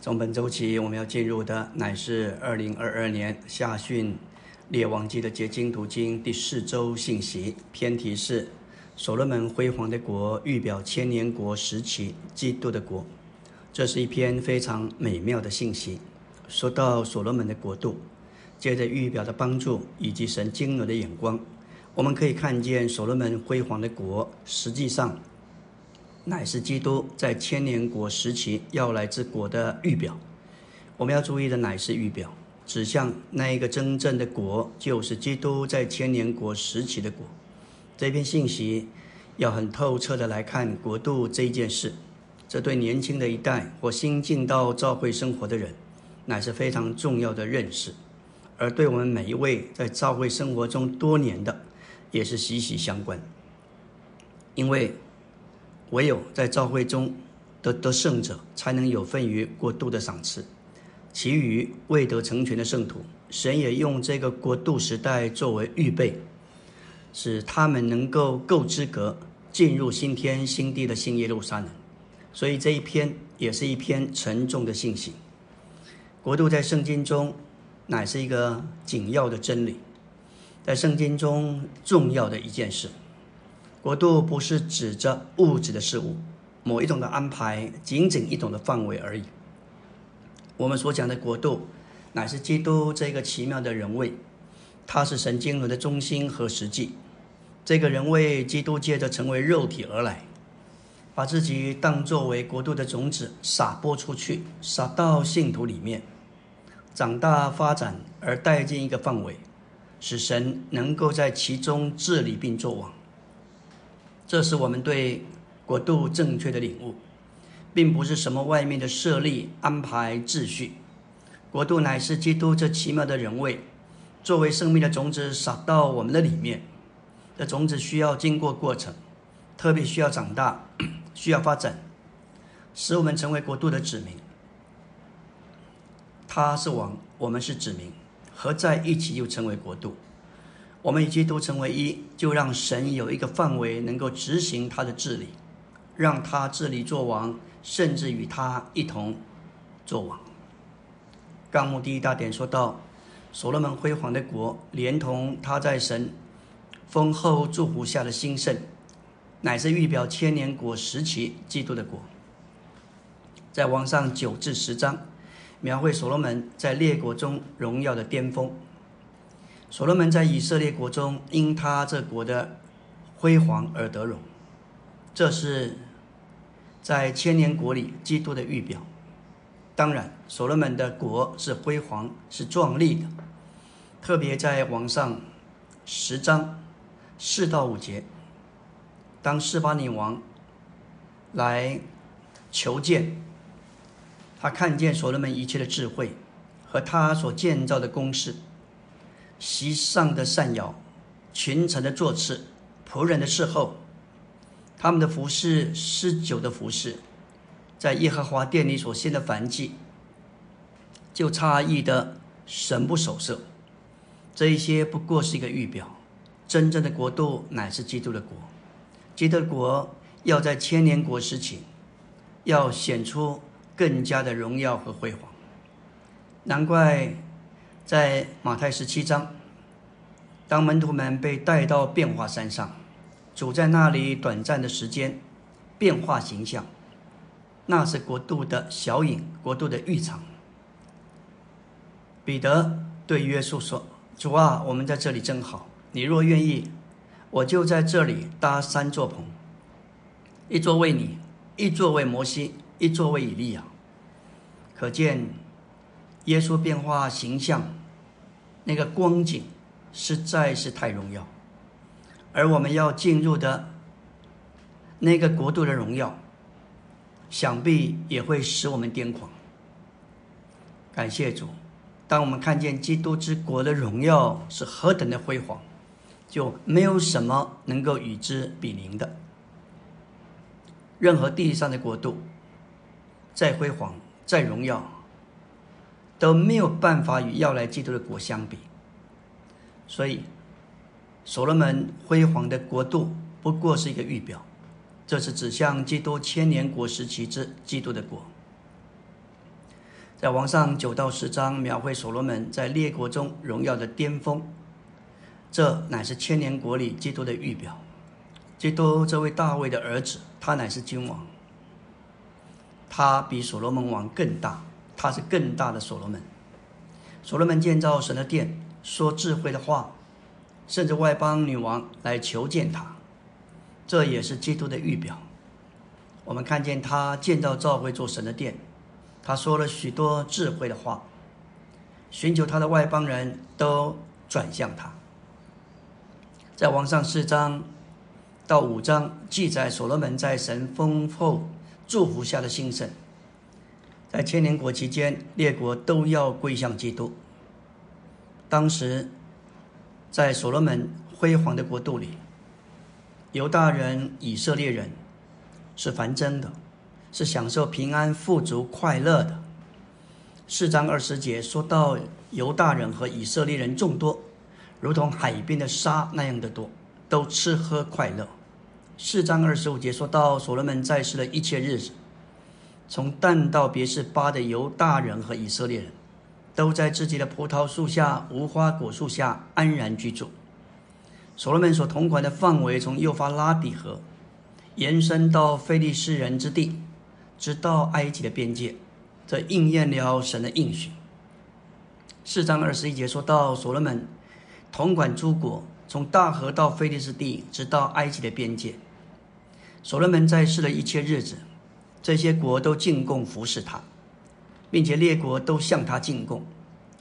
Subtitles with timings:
[0.00, 4.16] 从本周起，我们要进入的乃是二零二二年夏训
[4.68, 7.56] 列王记的结晶读经第四周信息。
[7.72, 8.46] 偏题是
[8.94, 13.04] 所罗门辉煌的国，预表千年国时期基督的国。
[13.72, 15.98] 这是一篇非常美妙的信息。
[16.46, 17.96] 说到所罗门的国度，
[18.56, 21.40] 借着预表的帮助以及神经纶的眼光，
[21.96, 25.18] 我们可以看见所罗门辉煌的国，实际上。
[26.28, 30.20] 乃是基督在千年国时期要来之国的预表。
[30.98, 32.30] 我们要注意的乃是预表，
[32.66, 37.26] 指向那一个真正的国，就是基督在千年国时期的国。
[37.96, 38.88] 这篇信息
[39.38, 41.94] 要很透彻的来看国度这件事，
[42.46, 45.72] 这对年轻的一代或新进到教会生活的人，
[46.26, 47.92] 乃是非常重要的认识；
[48.58, 51.62] 而对我们每一位在教会生活中多年的，
[52.10, 53.18] 也是息息相关，
[54.54, 54.94] 因为。
[55.90, 57.14] 唯有在召会中
[57.62, 60.42] 得得胜者，才能有份于国度的赏赐；
[61.12, 66.18] 其余未得成全的圣徒，神也用这个国度时代作为预备，
[67.12, 69.18] 使他们能够够资格
[69.50, 71.68] 进入新天新地的新耶路撒冷。
[72.32, 75.12] 所以这一篇也是一篇沉重的信息。
[76.22, 77.34] 国度在圣经中
[77.86, 79.76] 乃是一个紧要的真理，
[80.64, 82.88] 在圣经中重要的一件事。
[83.80, 86.16] 国度不是指着物质的事物，
[86.64, 89.22] 某一种的安排，仅仅一种的范围而已。
[90.56, 91.68] 我们所讲的国度，
[92.12, 94.14] 乃是基督这个奇妙的人位，
[94.84, 96.94] 他是神经纶的中心和实际。
[97.64, 100.24] 这个人为基督借着成为肉体而来，
[101.14, 106.02] 把自己当作为国度的种子撒播出去，撒到信徒里面，
[106.94, 109.36] 长大发展而带进一个范围，
[110.00, 112.92] 使神能够在其中治理并作王。
[114.28, 115.24] 这是我们对
[115.64, 116.94] 国度正确的领悟，
[117.72, 120.74] 并不是什么外面的设立、安排、秩序。
[121.50, 123.60] 国度乃是基督这奇妙的人位，
[124.22, 126.62] 作为生命的种子撒到我们的里面。
[127.38, 128.92] 这种子需要经过过程，
[129.56, 130.66] 特别需要长大，
[131.14, 131.78] 需要发展，
[132.74, 134.08] 使我们成为国度的子民。
[136.26, 137.92] 他是王，我们是子民，
[138.36, 139.96] 合在一起又成为国度。
[140.80, 145.26] 我们与基督成为一，就让神有一个范围能够执行他的治理，
[145.96, 149.16] 让他治理做王，甚至与他一同
[149.84, 150.20] 做王。
[151.50, 152.80] 纲目第一大点说到，
[153.32, 156.12] 所罗门辉煌的国，连同他在神
[156.86, 158.56] 丰厚祝福下的兴盛，
[159.40, 162.00] 乃是预表千年国时期基督的国。
[163.52, 164.96] 在往上九至十章，
[165.60, 168.52] 描绘所罗门在列国中荣耀的巅峰。
[169.70, 172.58] 所罗门在以色列国中，因他这国的
[173.16, 174.18] 辉煌而得荣。
[175.14, 175.78] 这是
[176.82, 178.80] 在千年国里基督的预表。
[179.76, 183.06] 当然，所罗门的国是辉煌、是壮丽的。
[184.00, 185.20] 特别在王上
[185.84, 186.58] 十章
[187.18, 188.04] 四到五节，
[189.20, 190.22] 当示巴尼王
[191.32, 191.80] 来
[192.50, 193.20] 求见，
[194.40, 196.14] 他看见所罗门一切的智慧
[196.66, 198.36] 和他所建造的宫室。
[199.38, 200.72] 席上的善肴，
[201.32, 202.46] 群臣的坐次，
[202.90, 203.76] 仆人的侍候，
[204.76, 206.96] 他们的服饰，施酒的服饰，
[207.78, 209.74] 在耶和华殿里所献的燔祭，
[211.14, 212.16] 就差异的
[212.46, 213.40] 神不守舍。
[214.34, 215.96] 这一些不过是一个预表，
[216.46, 218.36] 真正的国度乃是基督的国。
[219.14, 219.94] 基督的国
[220.24, 221.60] 要在千年国时期，
[222.44, 223.40] 要显出
[223.76, 225.30] 更加的荣耀和辉煌。
[226.44, 227.14] 难怪。
[227.88, 229.28] 在马太十七章，
[230.46, 232.76] 当门徒们被带到变化山上，
[233.34, 235.18] 主在那里短暂的时间
[235.78, 236.66] 变化形象，
[237.64, 240.22] 那是国度的小影，国度的浴场。
[242.26, 243.86] 彼得对约稣说
[244.18, 245.66] ：“主啊，我们在这里真好。
[245.92, 246.70] 你若愿意，
[247.30, 249.24] 我就在这里搭三座棚，
[250.50, 251.16] 一座为你，
[251.56, 253.64] 一座为摩西，一座为以利亚。”
[254.76, 255.30] 可见
[256.26, 257.62] 耶稣变化形象。
[258.68, 259.44] 那个光景
[259.94, 261.26] 实在是太荣耀，
[262.34, 263.70] 而我们要进入的
[264.98, 266.18] 那个国度的荣耀，
[267.30, 269.30] 想必也会使我们癫狂。
[270.92, 271.48] 感谢主，
[272.06, 275.62] 当我们看见基督之国的荣耀是何等的辉煌，
[276.28, 279.16] 就没有什么能够与之比邻的。
[280.98, 282.18] 任何地上的国度，
[283.32, 283.94] 再辉煌、
[284.26, 284.97] 再荣耀。
[286.18, 288.58] 都没有办法与要来基督的国相比，
[289.86, 290.22] 所以
[291.24, 294.44] 所罗门辉煌的国度不过是一个预表，
[295.06, 298.26] 这是指向基督千年国时期之基督的国。
[300.16, 304.42] 在王上九到十章描绘所罗门在列国中荣耀的巅峰，
[305.52, 307.78] 这乃是千年国里基督的预表。
[308.58, 311.24] 基督这位大卫的儿子，他乃是君王，
[312.90, 314.60] 他比所罗门王更大，
[314.98, 316.20] 他是更大的所罗门。
[317.22, 319.92] 所罗门建造神的殿，说智慧的话，
[320.66, 322.96] 甚至外邦女王来求见他，
[323.86, 325.18] 这也是基督的预表。
[326.24, 328.58] 我们看见他建造教会做神的殿。
[329.22, 331.02] 他说了许多智慧的话，
[332.10, 333.96] 寻求他的外邦人都
[334.28, 334.92] 转向他。
[336.56, 337.62] 在王上四章
[338.46, 341.48] 到五章记载所罗门在神丰厚
[341.86, 342.90] 祝福下的兴盛。
[344.12, 347.12] 在千年国期间，列国都要归向基督。
[348.48, 349.10] 当时，
[350.10, 352.10] 在所罗门辉煌的国度里，
[353.32, 354.90] 犹大人、以色列人
[355.76, 356.52] 是繁增的。
[357.10, 359.42] 是享受平安、富足、快乐的。
[360.46, 361.98] 四章二十节说到
[362.30, 364.20] 犹大人和以色列人众多，
[364.82, 366.68] 如同海边的沙那样的多，
[367.08, 368.28] 都吃喝快乐。
[368.98, 371.92] 四章二十五节说到所罗门在世的一切日子，
[372.88, 375.92] 从但到别是巴的犹大人和以色列人，
[376.54, 380.30] 都在自己的葡萄树下、无花果树下安然居住。
[381.36, 384.00] 所罗门所统管的范围从幼发拉底河
[384.76, 386.80] 延伸到非利士人之地。
[387.40, 388.74] 直到埃及的边界，
[389.24, 390.90] 这应验了神的应许。
[392.24, 394.08] 四章二十一节说到所罗门
[394.72, 398.74] 统管诸国，从大河到非利斯地，直到埃及的边界。
[399.84, 401.36] 所罗门在世的一切日子，
[402.08, 403.82] 这些国都进贡服侍他，
[404.70, 406.42] 并且列国都向他进贡。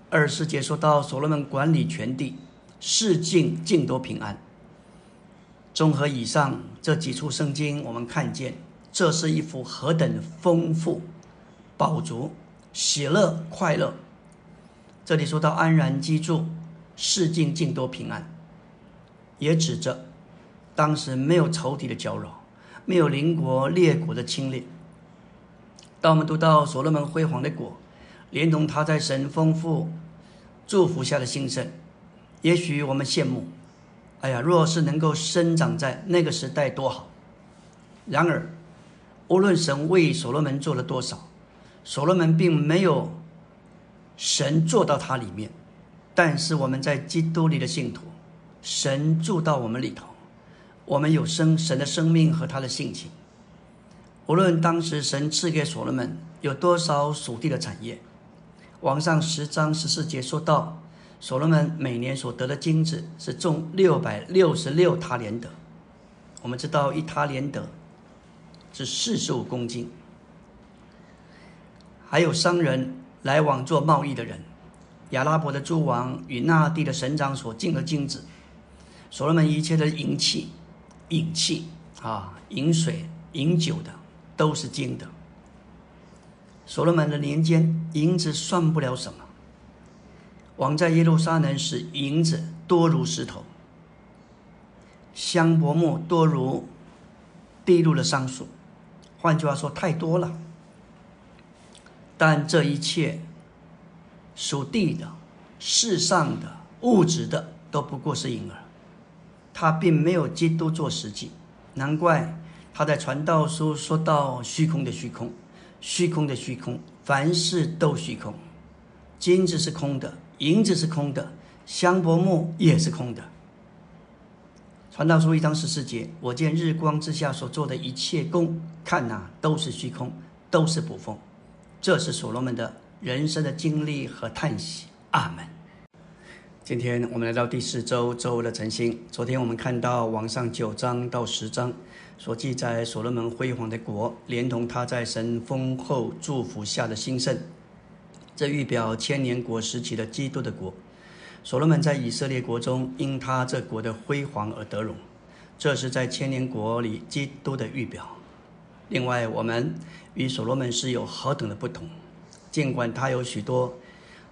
[0.09, 2.35] 二十节说到所罗门管理全地，
[2.81, 4.37] 世境尽都平安。
[5.73, 8.55] 综合以上这几处圣经，我们看见。
[8.91, 11.01] 这是一幅何等丰富、
[11.77, 12.33] 饱足、
[12.73, 13.93] 喜乐、快乐。
[15.05, 16.43] 这里说到安然居住，
[16.97, 18.29] 世境尽多平安，
[19.39, 20.03] 也指着
[20.75, 22.43] 当时没有仇敌的搅扰，
[22.83, 24.61] 没有邻国列国的侵略。
[26.01, 27.77] 当我们读到所罗门辉煌的果，
[28.31, 29.89] 连同他在神丰富
[30.65, 31.67] 祝福下的兴盛，
[32.41, 33.47] 也许我们羡慕。
[34.21, 37.07] 哎呀，若是能够生长在那个时代多好！
[38.05, 38.49] 然而。
[39.29, 41.27] 无论神为所罗门做了多少，
[41.83, 43.11] 所罗门并没有
[44.15, 45.51] 神做到他里面。
[46.15, 48.03] 但是我们在基督里的信徒，
[48.61, 50.05] 神住到我们里头，
[50.85, 53.11] 我们有生神的生命和他的性情。
[54.27, 57.99] 无论当时神赐给所罗门有多少属地的产业，
[58.81, 60.81] 王上十章十四节说到，
[61.19, 65.49] 所罗门每年所得的金子是重六百六十六塔连德。
[66.43, 67.67] 我们知道一塔连德。
[68.73, 69.89] 是四十五公斤，
[72.07, 74.43] 还有商人来往做贸易的人，
[75.11, 78.25] 亚拉伯的诸王与那地的省长所进的金子，
[79.09, 80.49] 所罗门一切的银器、
[81.09, 81.69] 饮器
[82.03, 83.91] 啊、饮水、饮酒的
[84.37, 85.09] 都是金的。
[86.65, 89.25] 所罗门的年间，银子算不了什么。
[90.57, 93.43] 王在耶路撒冷使银子多如石头，
[95.13, 96.67] 香柏木多如
[97.65, 98.47] 滴入的桑树。
[99.19, 100.37] 换句话说，太多了。
[102.17, 103.21] 但这一切
[104.35, 105.11] 属地的、
[105.59, 108.63] 世上的、物质的，都不过是影儿。
[109.53, 111.31] 他并没有基督做实际，
[111.75, 112.39] 难怪
[112.77, 115.31] 他在传道书说到虚空的虚空，
[115.81, 118.35] 虚空的虚空，凡事都虚空。
[119.17, 121.33] 金子是空的，银子是空的，
[121.65, 123.23] 香柏木也是空的。
[124.91, 130.13] 传道书一章十四节，我见日光之下所做的一切功，看呐，都是虚空，
[130.51, 131.17] 都是捕风。
[131.81, 134.85] 这是所罗门的人生的经历和叹息。
[135.09, 135.43] 阿门。
[136.63, 138.99] 今天我们来到第四周周的晨星。
[139.09, 141.73] 昨天我们看到网上九章到十章
[142.17, 147.37] 所记载所罗门辉煌的国，连同他在神丰厚祝福下的兴盛，
[148.35, 150.73] 这预表千年国时期的基督的国。
[151.43, 154.95] 所罗门在以色列国中，因他这国的辉煌而得荣，
[155.57, 158.17] 这是在千年国里基督的预表。
[158.89, 159.75] 另外，我们
[160.15, 161.87] 与所罗门是有何等的不同？
[162.49, 163.77] 尽管他有许多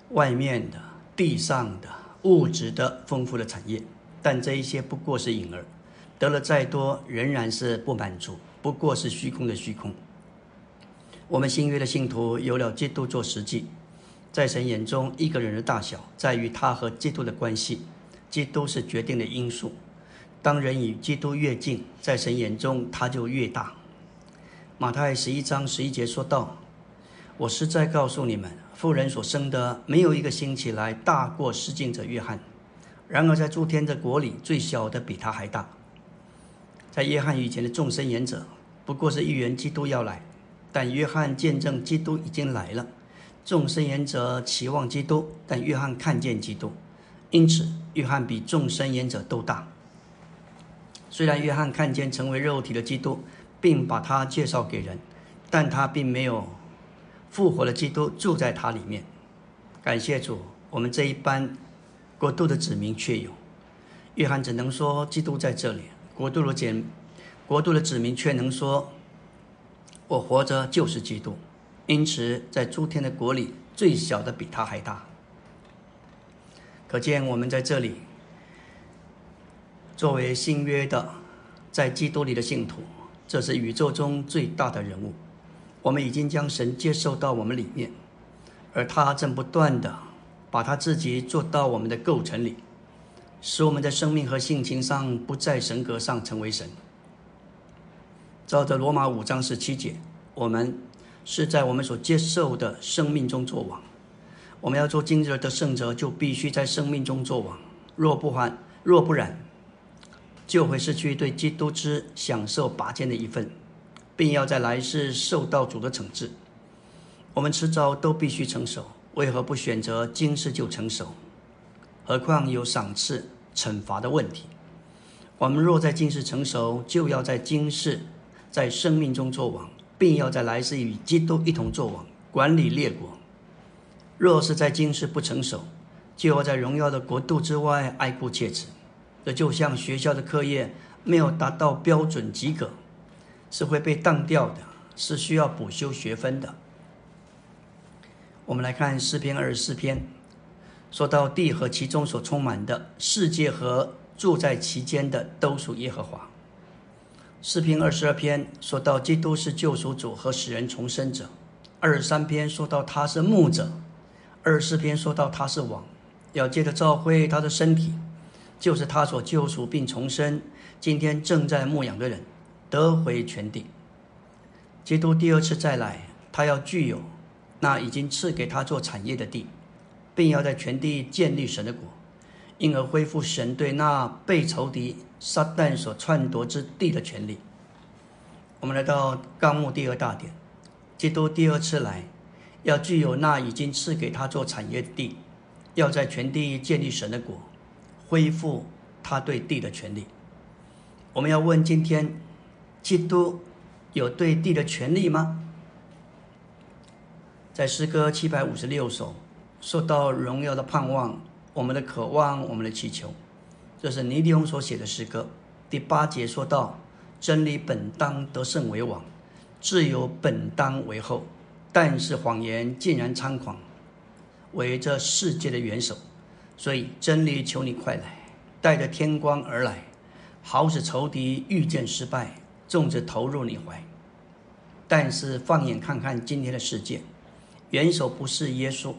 [0.10, 0.82] 外面的、
[1.16, 1.88] 地上的、
[2.24, 3.82] 物质的丰富的产业，
[4.22, 5.64] 但这一些不过是影儿，
[6.18, 9.94] 得了再多，仍然是不满足，不过是虚空的虚空。
[11.28, 13.68] 我们新约的信徒有了基督做实际。
[14.32, 17.82] 在神眼中，一个人的大小在于他和基督的关系，
[18.30, 19.74] 基督是决定的因素。
[20.42, 23.74] 当人与基督越近，在神眼中他就越大。
[24.78, 26.58] 马太十一章十一节说道
[27.38, 32.40] ：“我实在告诉你们，妇人所生的没有一个兴起来大过施浸者约翰。
[33.08, 35.70] 然而在诸天的国里，最小的比他还大。
[36.96, 38.46] 在约翰以前的众生言者，
[38.86, 40.22] 不过是预言基督要来，
[40.72, 42.88] 但约翰见证基督已经来了。
[43.44, 46.72] 众生言者期望基督，但约翰看见基督，
[47.32, 49.68] 因此约翰比众生言者都大。
[51.10, 53.20] 虽然约翰看见成为肉体的基督，
[53.60, 54.98] 并把他介绍给人，
[55.50, 56.48] 但他并没有
[57.30, 59.04] 复活的基督住在他里面。
[59.84, 61.58] 感谢主，我们这一班
[62.18, 63.32] 国度的子民却有。
[64.16, 65.82] 约翰只能说基督在这里。
[66.16, 66.84] 国度的简，
[67.46, 68.94] 国度的子民却能说
[70.08, 71.38] ：“我活着就是基督。”
[71.88, 75.06] 因此，在诸天的国里，最小的比他还大。
[76.88, 77.96] 可见，我们在这里
[79.98, 81.10] 作为新约的，
[81.72, 82.82] 在基督里的信徒，
[83.28, 85.14] 这是宇宙中最大的人物。
[85.82, 87.92] 我们已经将神接受到我们里面，
[88.74, 90.00] 而他正不断的
[90.50, 92.56] 把他自己做到我们的构成里。
[93.42, 96.70] 使我们在生命和性情上不在神格上成为神。
[98.48, 99.96] 照着罗马五章十七节，
[100.34, 100.78] 我们
[101.24, 103.82] 是在我们所接受的生命中作王。
[104.62, 107.58] 我们要做今日的圣者，就必须在生命中作王。
[107.96, 109.40] 若不还，若不然，
[110.48, 113.50] 就会失去对基督之享受拔剑的一份，
[114.16, 116.32] 并要在来世受到主的惩治。
[117.34, 121.14] 我们迟早都必须成熟，为何不选择今世就成熟？
[122.06, 123.30] 何况有赏赐？
[123.56, 124.44] 惩罚的问题，
[125.38, 128.02] 我们若在今世成熟，就要在今世，
[128.52, 133.12] 在生命中做王，并要在来世与基督一同做王，管理列国；
[134.18, 135.64] 若是在今世不成熟，
[136.18, 138.68] 就要在荣耀的国度之外爱顾切齿。
[139.24, 142.72] 这就像学校的课业没有达到标准及格，
[143.50, 144.58] 是会被当掉的，
[144.98, 146.56] 是需要补修学分的。
[148.46, 150.06] 我们来看诗篇二十四篇。
[150.92, 156.30] 说到地和其中所充满的世界和住在其间的，都属耶和华。
[157.42, 161.26] 诗篇二十二篇说到基督是救赎主和使人重生者；
[161.80, 163.66] 二十三篇说到他是牧者；
[164.42, 165.84] 二十四篇说到他是王。
[166.34, 167.94] 要借着召会他的身体，
[168.60, 170.42] 就是他所救赎并重生，
[170.82, 172.24] 今天正在牧养的人，
[172.70, 173.68] 得回全地。
[174.84, 177.02] 基督第二次再来，他要具有
[177.62, 179.48] 那已经赐给他做产业的地。
[180.16, 181.84] 并要在全地建立神的国，
[182.58, 187.38] 因而恢复神对那被仇敌撒旦所篡夺之地的权利。
[188.62, 190.34] 我们来到纲目第二大点，
[190.98, 192.06] 基督第二次来，
[192.64, 195.18] 要具有那已经赐给他做产业的地，
[195.74, 197.42] 要在全地建立神的国，
[198.08, 198.66] 恢复
[199.04, 200.06] 他对地的权利。
[201.14, 202.20] 我们要问：今天
[202.82, 203.42] 基督
[203.94, 205.42] 有对地的权利吗？
[207.54, 209.14] 在诗歌七百五十六首。
[209.66, 211.20] 受到荣耀的盼望，
[211.52, 213.12] 我们的渴望，我们的祈求，
[213.82, 215.28] 这是尼迪翁所写的诗歌。
[215.72, 216.80] 第八节说到：
[217.20, 219.04] 真理本当得胜为王，
[219.60, 221.26] 自由本当为后，
[221.74, 223.58] 但是谎言竟然猖狂，
[224.54, 225.98] 为这世界的元首。
[226.56, 228.20] 所以真理求你快来，
[228.62, 229.86] 带着天光而来，
[230.44, 232.36] 好使仇敌遇见失败，
[232.68, 233.84] 纵子投入你怀。
[234.88, 237.02] 但是放眼看看今天的世界，
[237.72, 238.94] 元首不是耶稣。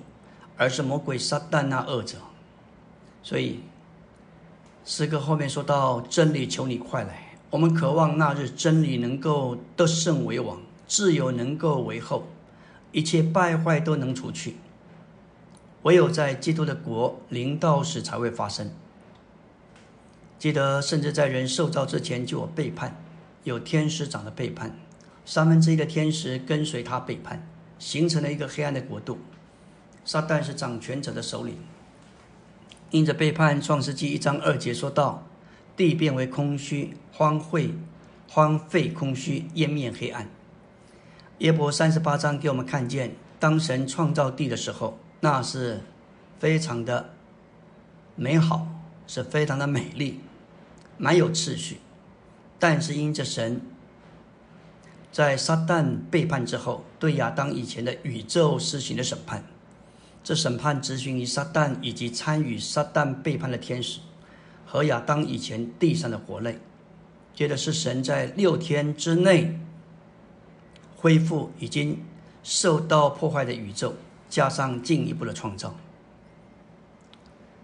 [0.57, 2.19] 而是魔鬼撒旦那恶者，
[3.23, 3.61] 所以
[4.85, 7.37] 诗歌后面说到真理，求你快来。
[7.51, 12.27] 我们渴望那日真理能够得胜为王，自由能够为后，
[12.93, 14.57] 一切败坏都能除去。
[15.83, 18.71] 唯有在基督的国临到时才会发生。
[20.39, 22.97] 记得，甚至在人受造之前就有背叛，
[23.45, 24.77] 有天使长的背叛，
[25.25, 27.47] 三分之一的天使跟随他背叛，
[27.79, 29.19] 形成了一个黑暗的国度。
[30.07, 31.59] 撒旦是掌权者的首领，
[32.93, 35.27] 因着背叛，《创世纪》一章二节说道
[35.77, 37.75] ：“地变为空虚、荒废、
[38.29, 40.29] 荒废、空虚，湮灭黑暗。”
[41.39, 45.81] 耶伯三十八章给我们看见，当神创造地的时候，那是
[46.39, 47.11] 非常的
[48.15, 48.69] 美好，
[49.09, 50.21] 是非常的美丽，
[50.97, 51.79] 蛮有秩序。
[52.61, 53.61] 但是因着神
[55.11, 59.43] 在撒旦背叛之后，对亚当以前的宇宙施行的审判。
[60.27, 64.01] 这审判执行于撒旦以及参与撒旦背叛的天使
[64.67, 66.59] 和亚当以前地上的活类。
[67.33, 69.57] 接着是神在六天之内
[70.97, 72.03] 恢复已经
[72.43, 73.95] 受到破坏的宇宙，
[74.29, 75.77] 加上进一步的创造。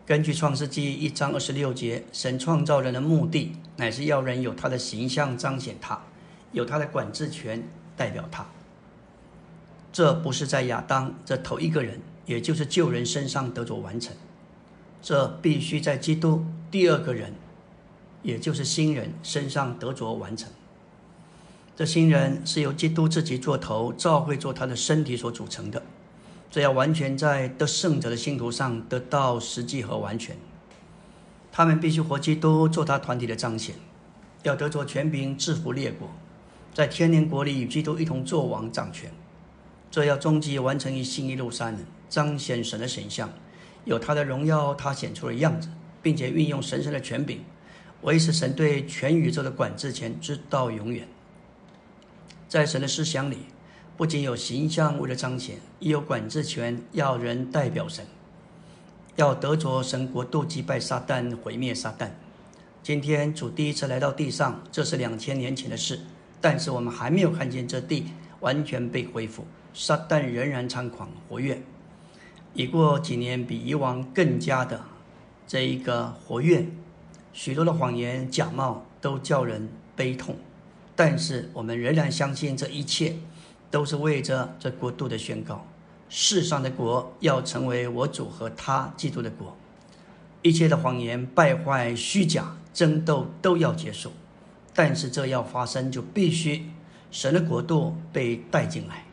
[0.07, 6.01] 根据创世纪一章二十六节，神创造人的目的乃是要人有他的形象彰显他，
[6.53, 8.47] 有他的管制权代表他。
[9.93, 14.15] 这不是在亚当这头一个人，也就是旧人身上得着完成，
[15.03, 17.35] 这必须在基督第二个人，
[18.23, 20.49] 也就是新人身上得着完成。
[21.75, 25.83] 这新人是由基督自己做头，照会做他的身体所组成的。
[26.51, 30.37] 这要完全在得胜者的信徒上得到实际和完全。
[31.51, 33.75] 他们必须活基督，做他团体的彰显，
[34.43, 36.11] 要得着权柄，制服列国，
[36.75, 39.11] 在天年国里与基督一同作王掌权。
[39.91, 43.33] 这要终极完成于新一路三人，彰显神的形象，
[43.87, 45.71] 有他的荣耀，他显出的样子，
[46.03, 47.43] 并且运用神圣的权柄，
[48.03, 51.09] 维持神对全宇宙的管制权，直到永远。
[52.51, 53.47] 在神的思想里，
[53.97, 58.05] 不仅有形象为了彰显，也有管制权，要人代表神，
[59.17, 62.11] 要得着神国度，击败撒旦，毁灭撒旦。
[62.83, 66.01] 今天主第一次来到地上，这是两千年前的事，
[66.43, 68.09] 但是我们还没有看见这地
[68.41, 71.63] 完全被恢复，撒旦仍然猖狂活跃。
[72.55, 74.83] 已过几年，比以往更加的
[75.47, 76.67] 这一个活跃，
[77.33, 80.37] 许多的谎言假冒都叫人悲痛。
[80.95, 83.17] 但是我们仍然相信，这一切
[83.71, 85.67] 都是为着这国度的宣告。
[86.11, 89.57] 世上的国要成为我主和他基督的国，
[90.43, 94.13] 一切的谎言、败坏、虚假、争斗都要结束。
[94.75, 96.67] 但是这要发生，就必须
[97.11, 99.07] 神的国度被带进来。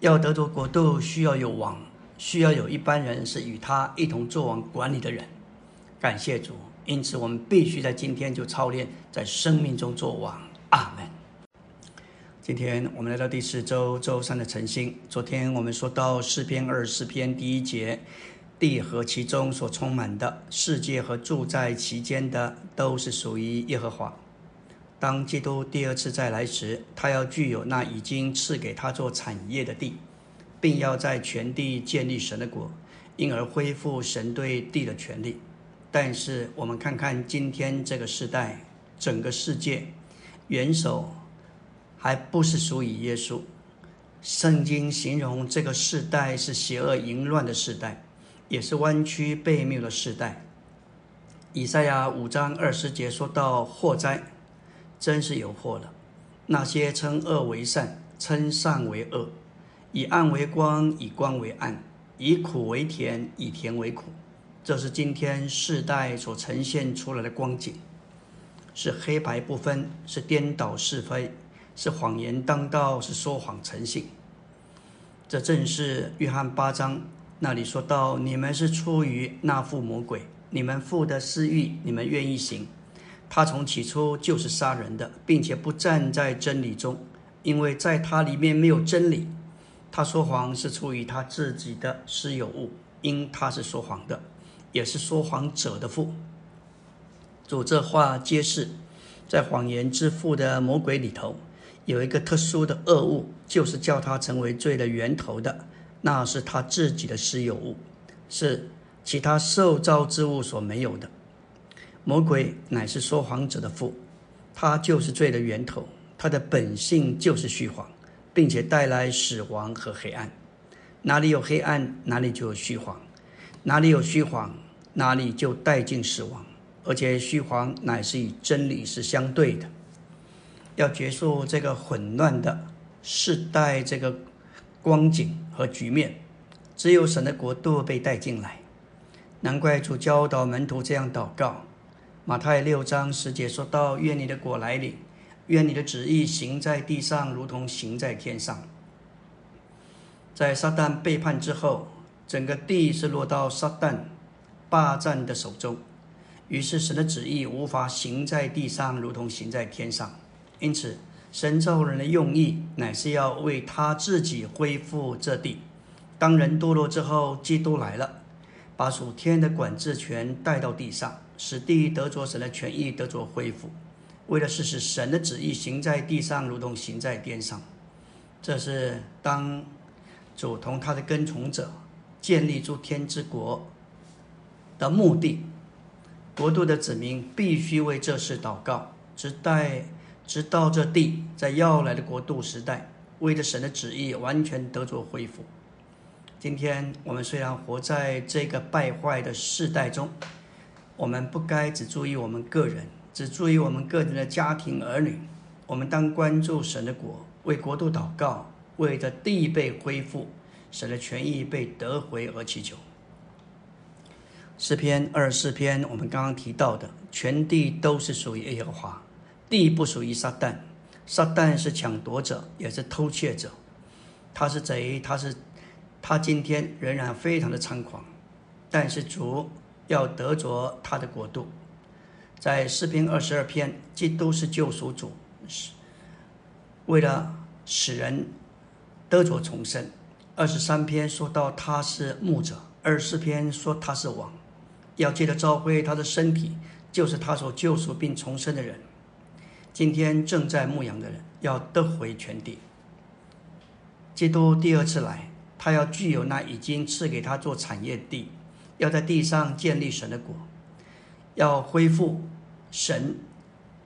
[0.00, 1.80] 要得着国度，需要有王，
[2.24, 5.24] 需要有一般人是与他一同做王管理的人。
[5.98, 6.54] 感谢主，
[6.86, 10.40] 因此我们必须在今天就操练，在生命中做王。
[10.70, 11.04] 阿门。
[12.40, 14.96] 今天我们来到第四周周三的晨星。
[15.08, 17.98] 昨天我们说到诗篇二十篇第一节，
[18.56, 24.16] 地和其中所充满的世界和住在其间的，都是属于耶和华。
[25.00, 29.96] 当基督第二次再来时，他要具有那已经赐给他做产业的地，
[30.62, 32.72] 并要在全地建立神的国，
[33.16, 35.40] 因而恢复神对地的权利。
[35.90, 38.64] 但是我们看看今天这个时代，
[38.98, 39.88] 整个世界。
[40.48, 41.14] 元首
[41.98, 43.40] 还不是属于耶稣。
[44.22, 48.04] 圣经形容这个世代是邪恶淫乱的时代，
[48.48, 50.44] 也是弯曲悖谬的时代。
[51.52, 54.22] 以赛亚五章二十节说到祸灾，
[55.00, 55.92] 真是有祸了。
[56.46, 59.28] 那些称恶为善，称善为恶，
[59.92, 61.82] 以暗为光，以光为暗，
[62.16, 64.04] 以苦为甜，以甜为苦，
[64.64, 67.74] 这是今天世代所呈现出来的光景。
[68.74, 71.34] 是黑白不分，是颠倒是非，
[71.76, 74.06] 是谎言当道，是说谎成性。
[75.28, 77.02] 这正是约翰八章
[77.40, 82.66] 那里说到：你们是出于那副魔鬼，你们父的私欲，你们愿意行。
[83.28, 86.98] 他从起初就是杀人的，并且不站在真理中，
[87.42, 89.28] 因为在他里面没有真理。
[89.92, 92.70] 他说谎是出于他自己的私有物，
[93.02, 94.20] 因他是说谎的，
[94.72, 96.14] 也是说谎者的父。
[97.46, 98.70] 主这话揭示，
[99.28, 101.36] 在谎言之父的魔鬼里头，
[101.84, 105.66] 有一个特殊的恶物，就是叫他成为罪的源头的，
[106.00, 107.76] 那是他自己的私有物，
[108.30, 108.70] 是
[109.04, 111.10] 其他受造之物所没有的。
[112.04, 113.94] 魔鬼乃是说谎者的父，
[114.54, 117.86] 他就是罪的源头，他的本性就是虚谎，
[118.34, 120.30] 并且带来死亡和黑暗。
[121.02, 122.96] 哪里有黑暗，哪里就有虚谎；
[123.64, 124.54] 哪里有虚谎，
[124.94, 126.44] 哪里就带进死亡。
[126.84, 129.68] 而且虚谎乃是与真理是相对的。
[130.76, 132.66] 要结束这个混乱的
[133.02, 134.16] 世代，这个
[134.80, 136.16] 光景和局面，
[136.76, 138.58] 只有神的国度被带进来。
[139.42, 141.64] 难怪主教导门徒这样祷告：
[142.24, 144.96] 马太六章十节说到：“愿你的果来临，
[145.48, 148.62] 愿你的旨意行在地上，如同行在天上。”
[150.34, 151.88] 在撒旦背叛之后，
[152.26, 153.98] 整个地是落到撒旦
[154.70, 155.76] 霸占的手中。
[156.48, 160.18] 于是神的旨意无法行在地上，如同行在天上。
[160.58, 160.98] 因此，
[161.30, 165.58] 神造人的用意乃是要为他自己恢复这地。
[166.18, 168.20] 当人堕落之后，基督来了，
[168.76, 173.70] 把属天的管制权带到地上，使地得着神的权益，得着恢复。
[174.28, 177.60] 为的是使神的旨意行在地上，如同行在天上。
[178.40, 179.64] 这是当
[180.36, 181.72] 主同他的跟从者
[182.20, 183.66] 建立出天之国
[184.78, 185.44] 的目的。
[186.34, 189.84] 国度的子民必须为这事祷告，直待
[190.26, 195.44] 直到这地在要来的国度时代，为着神的旨意完全得着恢复。
[196.40, 200.08] 今天我们虽然活在这个败坏的世代中，
[200.96, 205.18] 我们不该只注意我们个人，只注意我们个人的家庭儿女。
[205.66, 210.28] 我们当关注神的国，为国度祷告，为着地被恢复，
[210.70, 212.76] 使得权益被得回而祈求。
[214.58, 219.02] 诗篇二十四篇，我们刚刚提到的，全地都是属于耶和华，
[219.48, 220.56] 地不属于撒旦。
[221.06, 223.50] 撒旦是抢夺者，也是偷窃者，
[224.32, 225.34] 他是贼，他是
[226.00, 228.04] 他今天仍然非常的猖狂。
[228.70, 229.50] 但是主
[229.88, 231.48] 要得着他的国度，
[232.42, 235.12] 在诗篇二十二篇，基督是救赎主，
[235.46, 235.70] 是
[236.86, 238.26] 为了使人
[239.08, 239.88] 得着重生。
[240.34, 244.32] 二十三篇说到他是牧者，二十四篇说他是王。
[244.96, 246.56] 要记得召回他的身体，
[246.90, 248.80] 就是他所救赎并重生的人。
[249.72, 252.58] 今天正在牧羊的人要得回全地。
[254.16, 258.32] 基督第二次来，他要具有那已经赐给他做产业地，
[258.78, 260.34] 要在地上建立神的国，
[261.36, 262.20] 要恢复
[262.72, 263.14] 神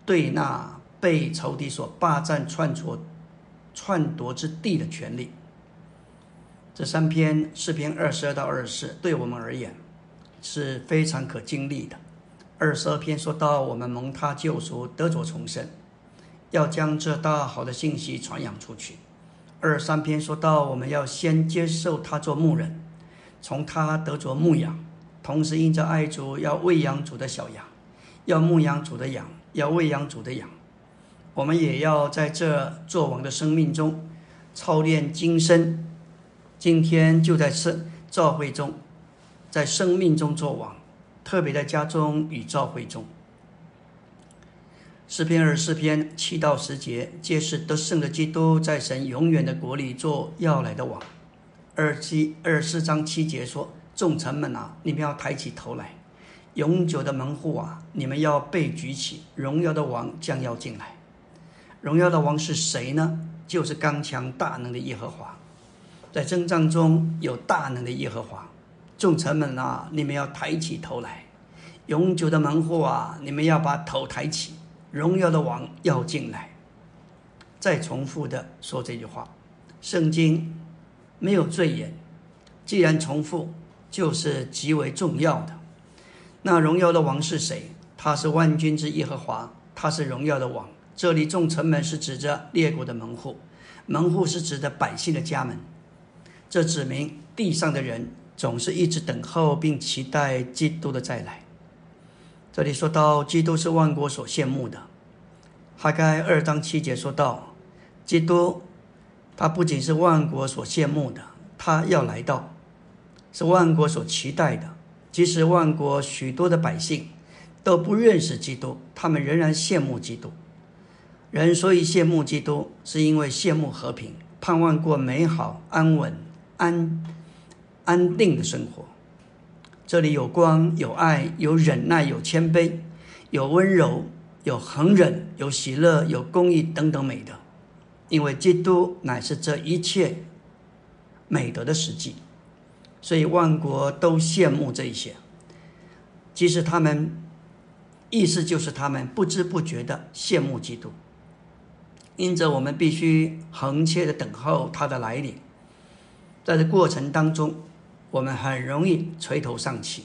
[0.06, 2.98] 对那被仇敌所霸占、篡夺、
[3.74, 5.30] 篡夺之地的权利。
[6.74, 9.74] 这三篇诗篇二十二到二十四，对我们而言。
[10.42, 11.96] 是非常可经历的。
[12.56, 15.68] 二十二篇说到我们蒙他救赎，得着重生，
[16.52, 18.96] 要将这大好的信息传扬出去。
[19.60, 22.80] 二十三篇说到我们要先接受他做牧人，
[23.42, 24.78] 从他得着牧养，
[25.20, 27.64] 同时因着爱主要喂养主的小羊，
[28.26, 30.48] 要牧养主的羊，要喂养主的羊。
[31.34, 34.08] 我们也要在这做王的生命中
[34.54, 35.84] 操练今生。
[36.58, 38.74] 今天就在圣教会中。
[39.48, 40.76] 在生命中作王，
[41.24, 43.06] 特别在家中与教会中。
[45.08, 51.00] 诗篇二十四篇七到十节，皆是得胜的基督在神永远的国里做要来的王。
[51.74, 55.84] 二七二十四章七节说：“众臣们啊，你们要抬起头来；
[56.56, 59.24] 永久的门户啊，你们要被举起。
[59.34, 60.96] 荣耀的王将要进来。
[61.82, 63.20] 荣耀的王是谁呢？
[63.46, 65.36] 就是刚强大能的耶和华。
[66.10, 68.48] 在征战中有大能的耶和华。”
[68.96, 71.26] 众臣们啊，你们要抬起头来；
[71.88, 74.54] 永久的门户啊，你们要把头抬起。
[74.90, 76.48] 荣耀的王要进来。
[77.60, 79.28] 再重复的说这句话：
[79.82, 80.58] 圣经
[81.18, 81.92] 没有罪言，
[82.64, 83.52] 既然重复，
[83.90, 85.55] 就是极为重要的。
[86.46, 87.72] 那荣耀的王是谁？
[87.96, 90.68] 他是万军之耶和华，他是荣耀的王。
[90.94, 93.40] 这里众臣们是指着列国的门户，
[93.86, 95.58] 门户是指的百姓的家门。
[96.48, 98.12] 这指明地上的人。
[98.36, 101.40] 总是一直等候并期待基督的再来。
[102.52, 104.82] 这里说到基督是万国所羡慕的。
[105.78, 107.54] 哈该二章七节说到，
[108.04, 108.60] 基督
[109.38, 111.22] 他不仅是万国所羡慕的，
[111.56, 112.52] 他要来到，
[113.32, 114.75] 是万国所期待的。
[115.16, 117.08] 即使万国许多的百姓
[117.64, 120.30] 都不认识基督，他们仍然羡慕基督。
[121.30, 126.12] 人所以羡慕基督，是因为羡慕和平，盼望过美好、安稳、
[126.58, 127.02] 安。
[127.86, 128.84] 安定的生活，
[129.86, 132.72] 这里有光，有爱，有忍耐，有谦卑，
[133.30, 134.04] 有温柔，
[134.44, 137.32] 有恒忍，有喜乐，有公义等等美德。
[138.10, 140.18] 因为基督乃是这一切
[141.28, 142.16] 美德的实际，
[143.06, 145.14] 所以万国都羡慕这一些。
[146.34, 147.22] 其实他们
[148.10, 150.90] 意思就是他们不知不觉的羡慕基督，
[152.16, 155.36] 因着我们必须恒切的等候他的来临，
[156.44, 157.54] 在这过程当中。
[158.12, 160.04] 我们很容易垂头丧气，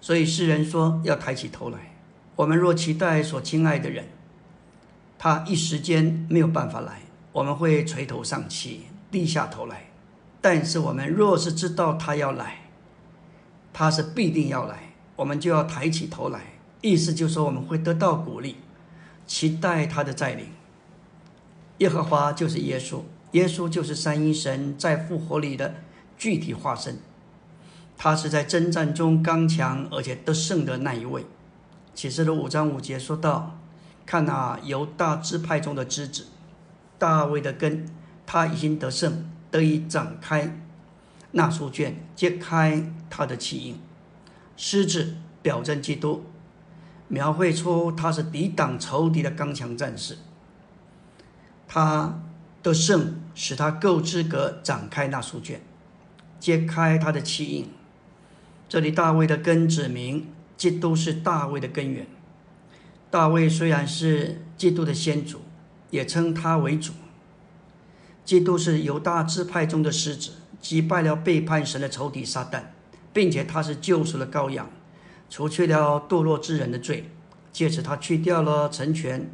[0.00, 1.94] 所以诗人说要抬起头来。
[2.34, 4.06] 我们若期待所亲爱的人，
[5.18, 9.90] 他一时间没有办法来，我们会垂头丧气，低下头来。
[10.40, 12.70] 但是我们若是知道他要来，
[13.72, 16.40] 他是必定要来，我们就要抬起头来。
[16.82, 18.56] 意思就是说，我们会得到鼓励，
[19.26, 20.46] 期待他的再临。
[21.78, 25.74] 耶和华就是耶稣，耶稣就是三一神在复活里的。
[26.18, 26.98] 具体化身，
[27.98, 31.26] 他是在征战中刚强而且得胜的那一位。
[31.94, 33.58] 启示录五章五节说道
[34.06, 36.28] ：“看那犹大支派中的枝子，
[36.98, 37.86] 大卫的根，
[38.24, 40.60] 他已经得胜，得以展开
[41.32, 43.78] 那书卷，揭开他的气印。
[44.54, 46.26] 狮子表征基督，
[47.08, 50.18] 描绘出他是抵挡仇敌的刚强战士。
[51.66, 52.20] 他
[52.62, 55.62] 的胜，使他够资格展开那书卷。”
[56.38, 57.70] 揭开他的气印。
[58.68, 60.26] 这里大卫的根指明，
[60.58, 62.06] 基督是大卫的根源。
[63.10, 65.40] 大卫虽然是基督的先祖，
[65.90, 66.92] 也称他为主。
[68.26, 72.64] 基督是犹大支派中的狮子，击败了背叛神的仇敌撒旦，
[73.12, 74.68] 并且他是救赎的羔羊，
[75.30, 77.08] 除去了堕落之人的罪，
[77.52, 79.30] 借此他去掉了成全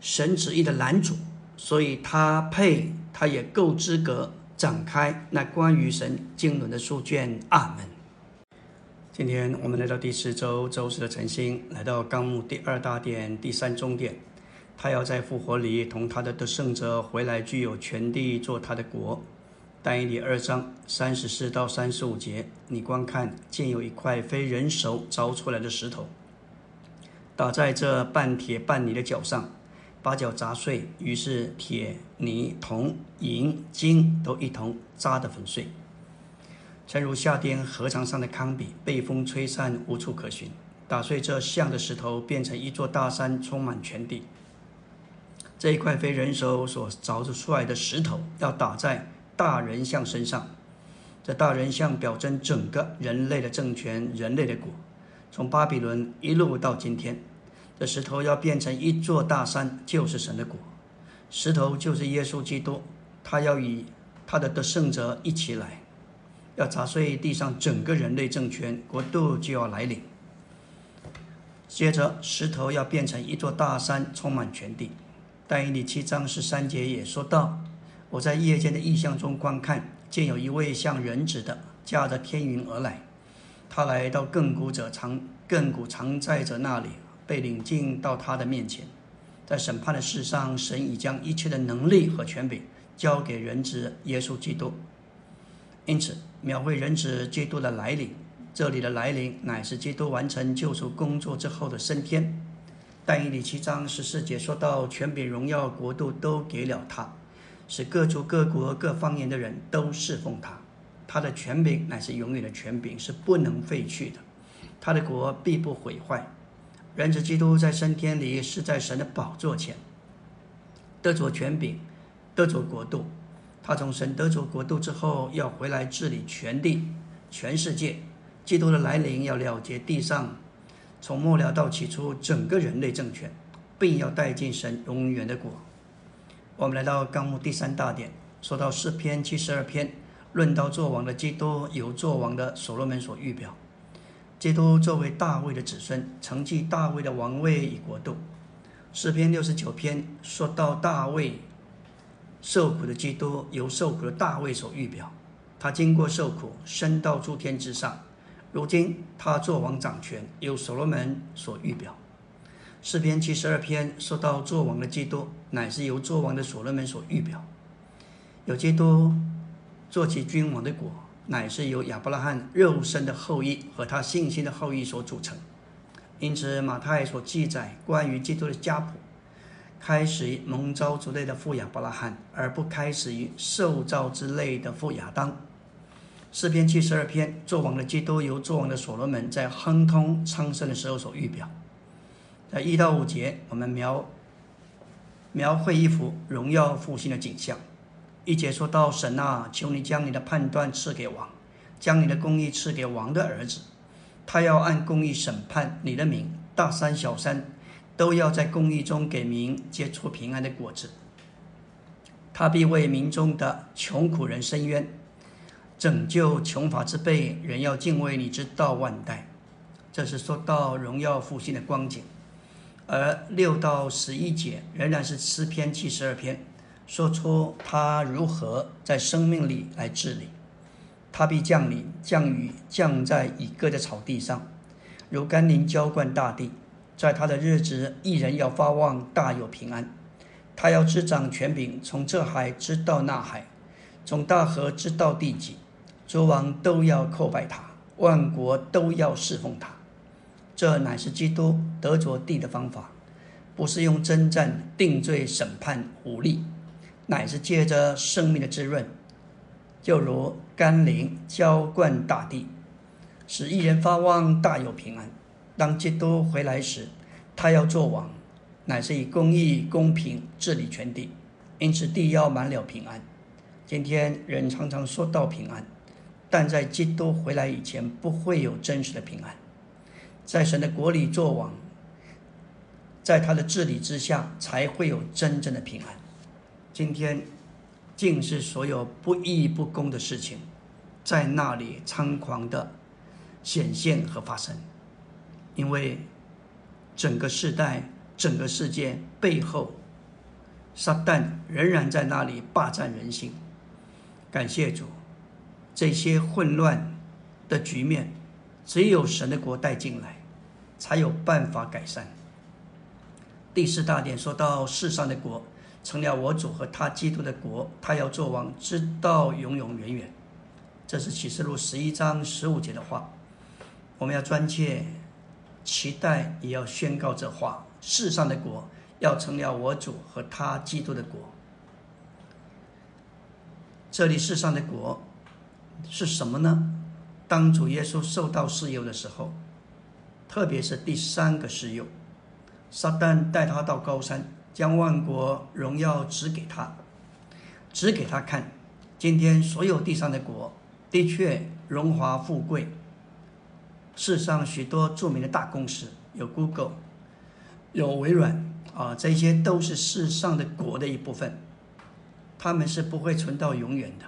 [0.00, 1.14] 神旨意的拦阻，
[1.56, 7.38] 所以他配，他也够资格展开那关于神经纶的书卷。
[7.50, 7.86] 阿门。
[9.12, 14.16] 今天我们来到第四周周四的晨星，来到纲目第二大点第三中点。
[14.76, 19.22] 他要在复活里同他的得胜者回来，具有权地做他的国。
[19.84, 26.06] 但以理二章三十四到三十五节，你观看，见有一块非人手凿出来的石头，
[27.34, 29.50] 打在这半铁半泥的脚上，
[30.00, 35.66] 把脚砸碎，于是铁、泥、铜、银、金都一同砸得粉碎，
[36.86, 40.48] 诚如夏天河床上的糠秕，被风吹散，无处可寻。
[40.86, 44.22] 打碎这像的石头，变成一座大山，充满全地。
[45.62, 49.06] 这一块非人手所凿制出来的石头，要打在。
[49.36, 50.48] 大人像身上，
[51.22, 54.72] 这大人像表征整个人类的政权，人类的国，
[55.30, 57.16] 从巴比伦一路到今天，
[57.78, 60.58] 这石头要变成一座大山，就是神的国。
[61.30, 62.82] 石头就是耶稣基督，
[63.22, 63.84] 他要与
[64.26, 65.80] 他的得胜者一起来，
[66.56, 70.02] 要砸碎地上整个人类政权，国度就要来临。
[71.68, 74.90] 接着，石头要变成一座大山，充满全地。
[75.54, 77.62] 但以理七章十三节也说到。
[78.08, 83.02] 我在夜间的异象中观看，见有一位像人子的驾着天云而来。
[83.68, 86.88] 他来到亘古者常亘古常在者那里，
[87.26, 88.86] 被领进到他的面前。
[89.44, 92.62] 在审判的事上，神已将一切的能力和权柄
[92.96, 94.72] 交给人子耶稣基督。
[95.84, 98.14] 因此，描绘人子基督的来临，
[98.54, 102.41] 这里的来临乃是基督完成救赎工作之后的升天。
[103.04, 107.12] 但以理七章十四节说到，权柄、荣耀、国度都给了他。
[107.68, 110.60] 使各族各国各方言的人都侍奉他，
[111.06, 114.18] 他的权柄乃是永远的权柄，是不能废去的。
[114.80, 116.26] 他的国必不毁坏。
[116.94, 119.74] 人子基督在升天里是在神的宝座前
[121.00, 121.80] 得着权柄，
[122.34, 123.06] 得着国度。
[123.62, 126.86] 他从神得着国度之后，要回来治理全地、
[127.30, 127.96] 全世界。
[128.44, 130.36] 基督的来临要了结地上
[131.02, 133.34] 从末了到起初整个人类政权，
[133.76, 135.50] 并要带进神永远的国。
[136.56, 139.90] 我们来到纲目第三大点，说到诗篇七十二篇，
[140.32, 143.52] 论到作王的基督，由作王的所罗门所预表。
[144.38, 148.16] 基督作为大卫的子孙，承继大卫的王位与国度。
[148.92, 151.40] 诗篇六十九篇说到大卫
[152.40, 155.12] 受苦的基督，由受苦的大卫所预表。
[155.58, 158.00] 他经过受苦，升到诸天之上，
[158.52, 161.96] 如今他作王掌权，由所罗门所预表。
[162.82, 167.42] 诗篇七十二篇说到作王的基督，乃是由作王的所罗门所预表。
[168.44, 169.14] 有基督
[169.88, 170.92] 做起君王的果，
[171.28, 175.38] 乃是由亚伯拉罕肉身的后裔和他信心的后裔所组成。
[176.18, 178.92] 因此，马太所记载关于基督的家谱，
[179.80, 185.36] 开始于蒙召之类的父亚伯拉罕，而不开始于受召之类的父亚当。
[186.34, 191.46] 诗篇七十二篇作王的基督，由作王的所罗门在亨通昌盛的时候所预表。
[192.50, 194.08] 在一到五节，我们描
[195.32, 197.58] 描绘一幅荣耀复兴的景象。
[198.24, 201.28] 一节说到：“神啊，求你将你的判断赐给王，
[201.78, 203.60] 将你的公义赐给王的儿子。
[204.24, 207.44] 他要按公义审判你的民，大山小山
[207.94, 210.92] 都要在公义中给民结出平安的果子。
[212.32, 214.88] 他必为民中的穷苦人伸冤，
[215.82, 217.40] 拯救穷乏之辈。
[217.42, 219.26] 人要敬畏你之道万代。”
[219.92, 222.04] 这是说到荣耀复兴的光景。
[222.86, 226.44] 而六到十一节仍然是诗篇七十二篇，
[226.86, 230.28] 说出他如何在生命里来治理。
[231.10, 234.46] 他必降临，降雨降在已割的草地上，
[235.10, 236.52] 如甘霖浇灌大地。
[236.96, 239.92] 在他的日子，一人要发旺，大有平安。
[240.54, 243.48] 他要执掌权柄，从这海直到那海，
[244.04, 245.56] 从大河直到地极。
[246.12, 249.70] 诸王都要叩拜他，万国都要侍奉他。
[250.54, 252.90] 这乃是基督得着地的方法，
[253.56, 256.44] 不是用征战、定罪、审判、武力，
[257.06, 258.86] 乃是借着生命的滋润，
[259.80, 262.46] 就如甘霖浇灌大地，
[263.26, 265.08] 使一人发旺，大有平安。
[265.56, 266.88] 当基督回来时，
[267.34, 268.10] 他要做王，
[268.66, 271.10] 乃是以公义、公平治理全地，
[271.58, 273.00] 因此地要满了平安。
[273.64, 275.64] 今天人常常说到平安，
[276.32, 279.36] 但在基督回来以前，不会有真实的平安。
[280.24, 281.52] 在神的国里做王，
[283.02, 285.94] 在他的治理之下，才会有真正的平安。
[286.72, 287.26] 今天，
[287.94, 290.38] 竟是所有不义不公的事情，
[291.04, 292.72] 在那里猖狂的
[293.42, 294.56] 显现和发生，
[295.54, 295.98] 因为
[296.96, 299.74] 整个世代、整个世界背后
[300.74, 303.34] 撒旦仍然在那里霸占人心。
[304.30, 304.86] 感谢主，
[305.74, 306.94] 这些混乱
[307.48, 308.12] 的局面，
[308.64, 310.16] 只有神的国带进来，
[310.78, 312.12] 才有办法改善。
[313.54, 315.44] 第四大点说到世上的国
[315.84, 320.12] 成了我主和他基督的国，他要做王，直到永永远远。
[320.86, 323.10] 这是启示录十一章十五节的话。
[323.98, 324.84] 我们要专切
[325.64, 331.20] 期待，也要宣告这话：世上的国要成了我主和他基督的国。
[333.90, 335.02] 这里世上的国
[335.88, 336.70] 是什么呢？
[337.28, 339.32] 当主耶稣受到试诱的时候，
[340.28, 341.86] 特别是第三个试诱，
[342.70, 346.76] 撒旦带他到高山，将万国荣耀指给他，
[347.72, 348.52] 指给他看。
[348.98, 350.52] 今天所有地上的国
[350.90, 352.68] 的确荣华富贵。
[353.94, 356.72] 世上许多著名的大公司，有 Google，
[357.72, 361.38] 有微软啊，这些都是世上的国的一部分。
[362.38, 364.06] 他们是不会存到永远的，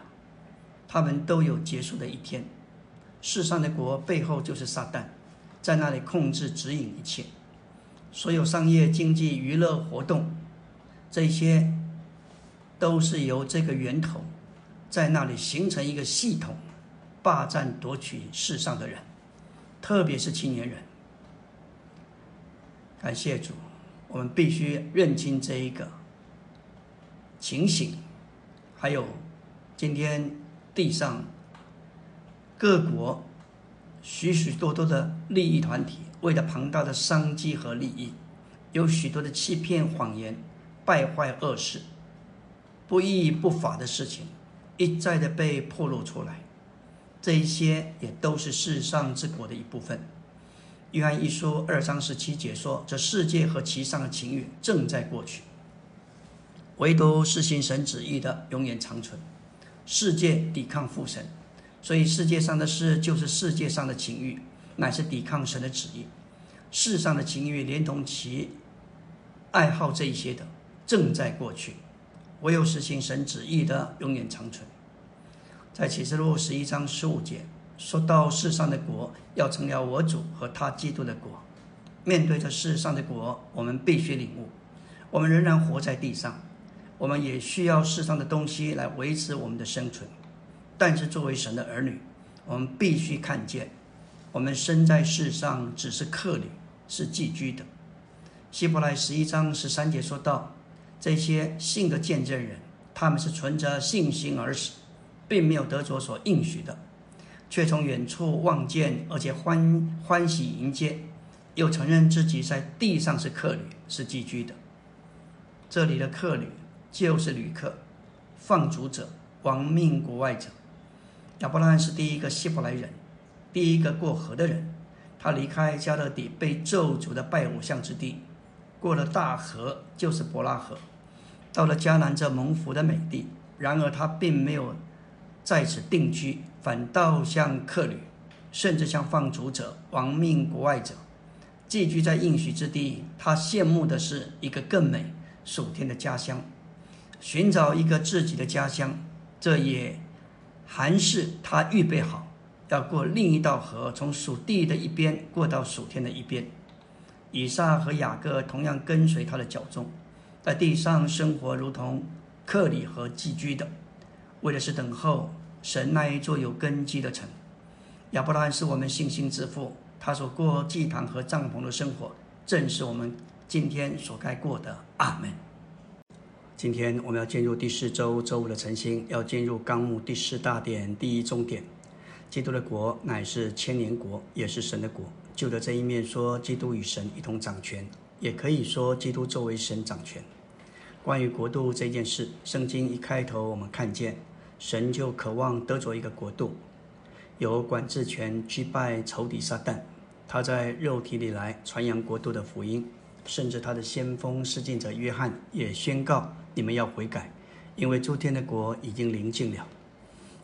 [0.95, 2.45] 他们都有结束的一天。
[3.21, 5.07] 世上的国背后就是撒旦，
[5.61, 7.25] 在那里控制指引一切，
[8.13, 10.33] 所有商业、经济、娱乐活动，
[11.11, 11.73] 这些
[12.79, 14.25] 都是由这个源头
[14.89, 16.57] 在那里形成一个系统，
[17.25, 19.01] 霸占夺取世上的人。
[19.83, 20.79] 特别是青年人，
[23.03, 23.53] 感谢主，
[24.07, 25.91] 我们必须认清这一个
[27.41, 27.99] 情形。
[28.77, 29.05] 还有，
[29.77, 30.31] 今天
[30.75, 31.25] 地上
[32.59, 33.23] 各国
[34.03, 38.13] 许许多多的利益团体，为了庞大的商机和利益，
[38.73, 40.37] 有许多的欺骗、谎言、
[40.85, 41.83] 败坏、恶事、
[42.89, 44.27] 不义不法的事情，
[44.77, 46.41] 一再的被暴露出来。
[47.23, 50.07] 这一些也都是世上之国的一部分。
[50.91, 55.43] 约翰一书二章十七节说：“这世界和其上的情欲正在过去，
[56.77, 59.19] 唯独是行神旨意的永远长存。
[59.87, 61.29] 世界抵抗父神，
[61.83, 64.41] 所以世界上的事就是世界上的情欲，
[64.77, 66.07] 乃是抵抗神的旨意。
[66.71, 68.51] 世上的情欲连同其
[69.53, 70.47] 爱好这一些的
[70.87, 71.77] 正在过去，
[72.41, 74.67] 唯有实行神旨意的永远长存。”
[75.73, 77.45] 在启示录十一章十五节
[77.77, 81.43] 说到世上的国要成了我主和他基督的国。
[82.05, 84.49] 面对着世上的国，我们必须领悟：
[85.11, 86.43] 我们仍然活在地上，
[87.05, 90.09] 我们也需要世上的东西来维持我们的生存。
[90.79, 92.01] 但是作为神的儿女，
[92.47, 93.69] 我们必须看见，
[94.33, 96.45] 我们生在世上只是客旅，
[96.89, 97.63] 是寄居的。
[98.51, 100.55] 希伯来十一章十三节说道：
[100.99, 102.57] 这些信的见证人，
[102.95, 104.73] 他们是存着信心而死。
[105.29, 106.79] 并没有得着所应许的，
[107.51, 111.01] 却从远处望见，而且欢欢喜迎接，
[111.55, 114.55] 又承认自己在地上是客旅，是寄居的。
[115.69, 116.49] 这里的客旅
[116.95, 117.75] 就是旅客、
[118.37, 119.09] 放逐者、
[119.43, 120.49] 亡命国外者。
[121.41, 122.89] 亚伯拉罕是第一个希伯来人，
[123.53, 124.73] 第一个过河的人。
[125.19, 128.21] 他离开加勒底被咒诅的拜偶像之地，
[128.79, 130.79] 过了大河，就是伯拉河，
[131.53, 133.27] 到了迦南这蒙福的美地。
[133.59, 134.77] 然而他并没有。
[135.43, 137.99] 在此定居，反倒像客旅，
[138.53, 140.95] 甚至像放逐者、亡命国外者，
[141.67, 143.05] 寄居在应许之地。
[143.19, 145.13] 他羡慕的是一个更美、
[145.45, 146.41] 属天的家乡，
[147.21, 148.99] 寻找一个自己的家乡。
[149.41, 150.01] 这也
[150.67, 152.29] 还是他预备好
[152.69, 156.47] 要过另一道河，从属地的一边过到属天的一边。
[157.31, 159.91] 以撒和雅各同样跟随他的脚踪，
[160.43, 162.05] 在地上生活如同
[162.47, 163.69] 克里和寄居的。
[164.41, 167.29] 为的是等候神那一座有根基的城。
[168.13, 172.13] 亚伯拉罕是我们信心之父，他所过祭坛和帐篷的生活，
[172.47, 173.15] 正是我们
[173.47, 174.79] 今天所该过的。
[174.99, 175.44] 阿门。
[176.57, 181.63] 今天我们要进入第四周周五的晨星，要进入纲目第四大点第一中点。
[182.31, 185.05] 基督的国乃是千年国，也是神的国。
[185.35, 187.85] 就的这一面说，基督与神一同掌权，
[188.21, 190.23] 也可以说基督作为神掌权。
[191.03, 194.17] 关于国度这件事，圣经一开头我们看见。
[194.57, 196.55] 神就渴望得着一个国度，
[197.39, 199.81] 有管制权击败仇敌撒旦。
[200.29, 202.87] 他在肉体里来传扬国度的福音，
[203.27, 207.31] 甚至他的先锋施浸者约翰也宣告：你们要悔改，
[207.77, 209.67] 因为诸天的国已经临近了。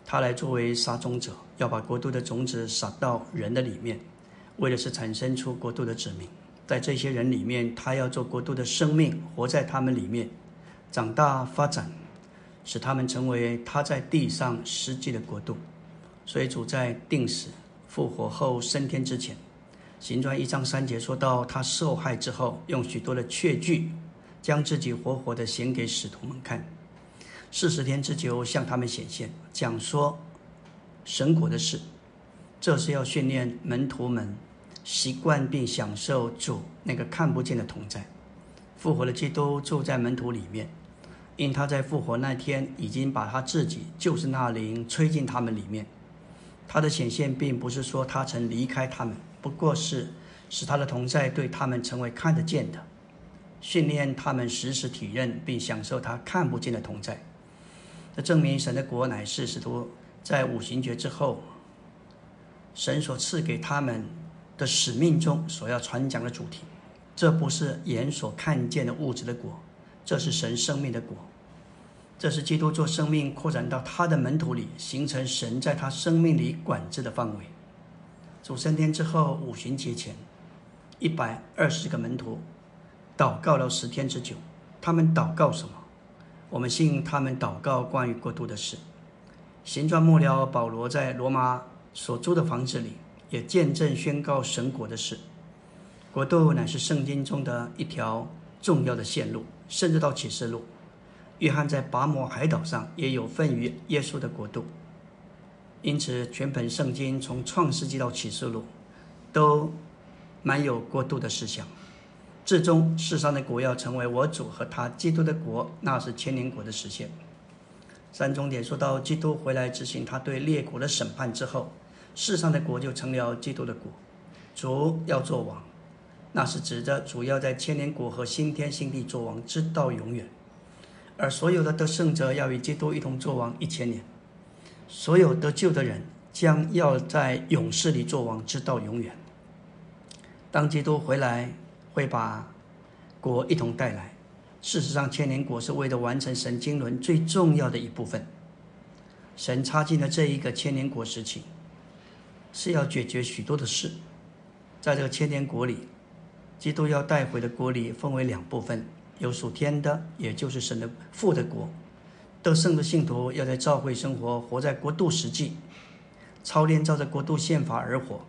[0.04, 3.98] 他来作为撒种者，要把国度的种子撒到人的里面，
[4.58, 6.28] 为的是产生出国度的子民。
[6.66, 10.28] 在这些人里面，他要做国度的生命，活在他们里面，
[10.92, 11.90] 长大发展。
[12.62, 15.56] 使他们成为他在地上实际的国度，
[16.26, 17.48] 所以主在定死、
[17.88, 19.34] 复活后升天之前，
[19.98, 23.90] 行传一章三节说到他受害之后，用许多的确据
[24.42, 26.64] 将自己活活的显给使徒们看。
[27.52, 30.18] 四十天之久，向他们显现，讲说
[31.04, 31.80] 神国的事。
[32.60, 34.36] 这是要训练门徒们
[34.84, 38.06] 习惯并享受主那个看不见的同在。
[38.76, 40.68] 复活的基督住在门徒里面，
[41.36, 45.86] 因他在复活那天已经把他自己就是那灵吹进他们里面。
[46.68, 50.12] 他的显现并不是说他曾离开他们，不过是
[50.48, 52.78] 使他的同在对他们成为看得见的，
[53.60, 57.22] 训练他们时时体认并享受他看不见的同在。
[58.16, 59.90] 这证明神的国乃是使徒
[60.22, 61.42] 在五行节之后，
[62.74, 64.04] 神所赐给他们
[64.58, 66.60] 的使命中所要传讲的主题。
[67.14, 69.60] 这不是眼所看见的物质的果，
[70.04, 71.16] 这是神生命的果。
[72.18, 77.46] 这是基督做生命扩展到他的门徒里，形成神在他生命里管制的范围。
[78.42, 80.14] 主升天之后五旬节前，
[80.98, 82.38] 一百二十个门徒
[83.20, 84.34] 祷告了十天之久。
[84.80, 85.74] 他们祷告什么？
[86.48, 88.78] 我们信他们祷告关于国度的事。
[89.62, 91.60] 行传末了，保罗在罗马
[91.92, 92.94] 所租的房子里，
[93.28, 95.18] 也见证宣告神国的事。
[96.10, 98.26] 国度乃是圣经中的一条
[98.62, 100.64] 重要的线路，甚至到启示录，
[101.40, 104.64] 约翰在拔摩海岛上也有份于耶稣的国度。
[105.82, 108.64] 因此，全本圣经从创世纪到启示录，
[109.30, 109.70] 都
[110.42, 111.66] 满有国度的思想。
[112.50, 117.08] 至终，世上的国要成为我主和他基督的国，那是千年国的实现。
[118.10, 121.70] 三重点说到基督回来执行他对列国的审判之后，
[122.16, 123.92] 世上的国就成了基督的国，
[124.52, 125.62] 主要做王。
[126.32, 130.24] 那是指着主要在千年国和新天新地做王，直到永远；
[131.16, 134.02] 而所有的得胜者要与基督一同做王一千年。
[134.88, 139.16] 所有得救的人将要在勇士里做王，直到永远。
[140.50, 141.52] 当基督回来，
[141.92, 142.52] 会把
[143.20, 144.14] 国一同带来。
[144.62, 148.26] 事实上，千年国是为了完成神经轮最重要的一部分。
[149.36, 151.42] 神插进了这一个千年国时期，
[152.52, 153.92] 是要解决许多的事。
[154.80, 155.88] 在这个千年国里。
[156.58, 158.84] 基督要带回的国里分为两部分，
[159.18, 161.70] 有属天的，也就是神的父的国。
[162.42, 165.56] 得胜的信徒要在教会生活，活在国度实际，
[166.42, 168.26] 操练照着国度宪法而活。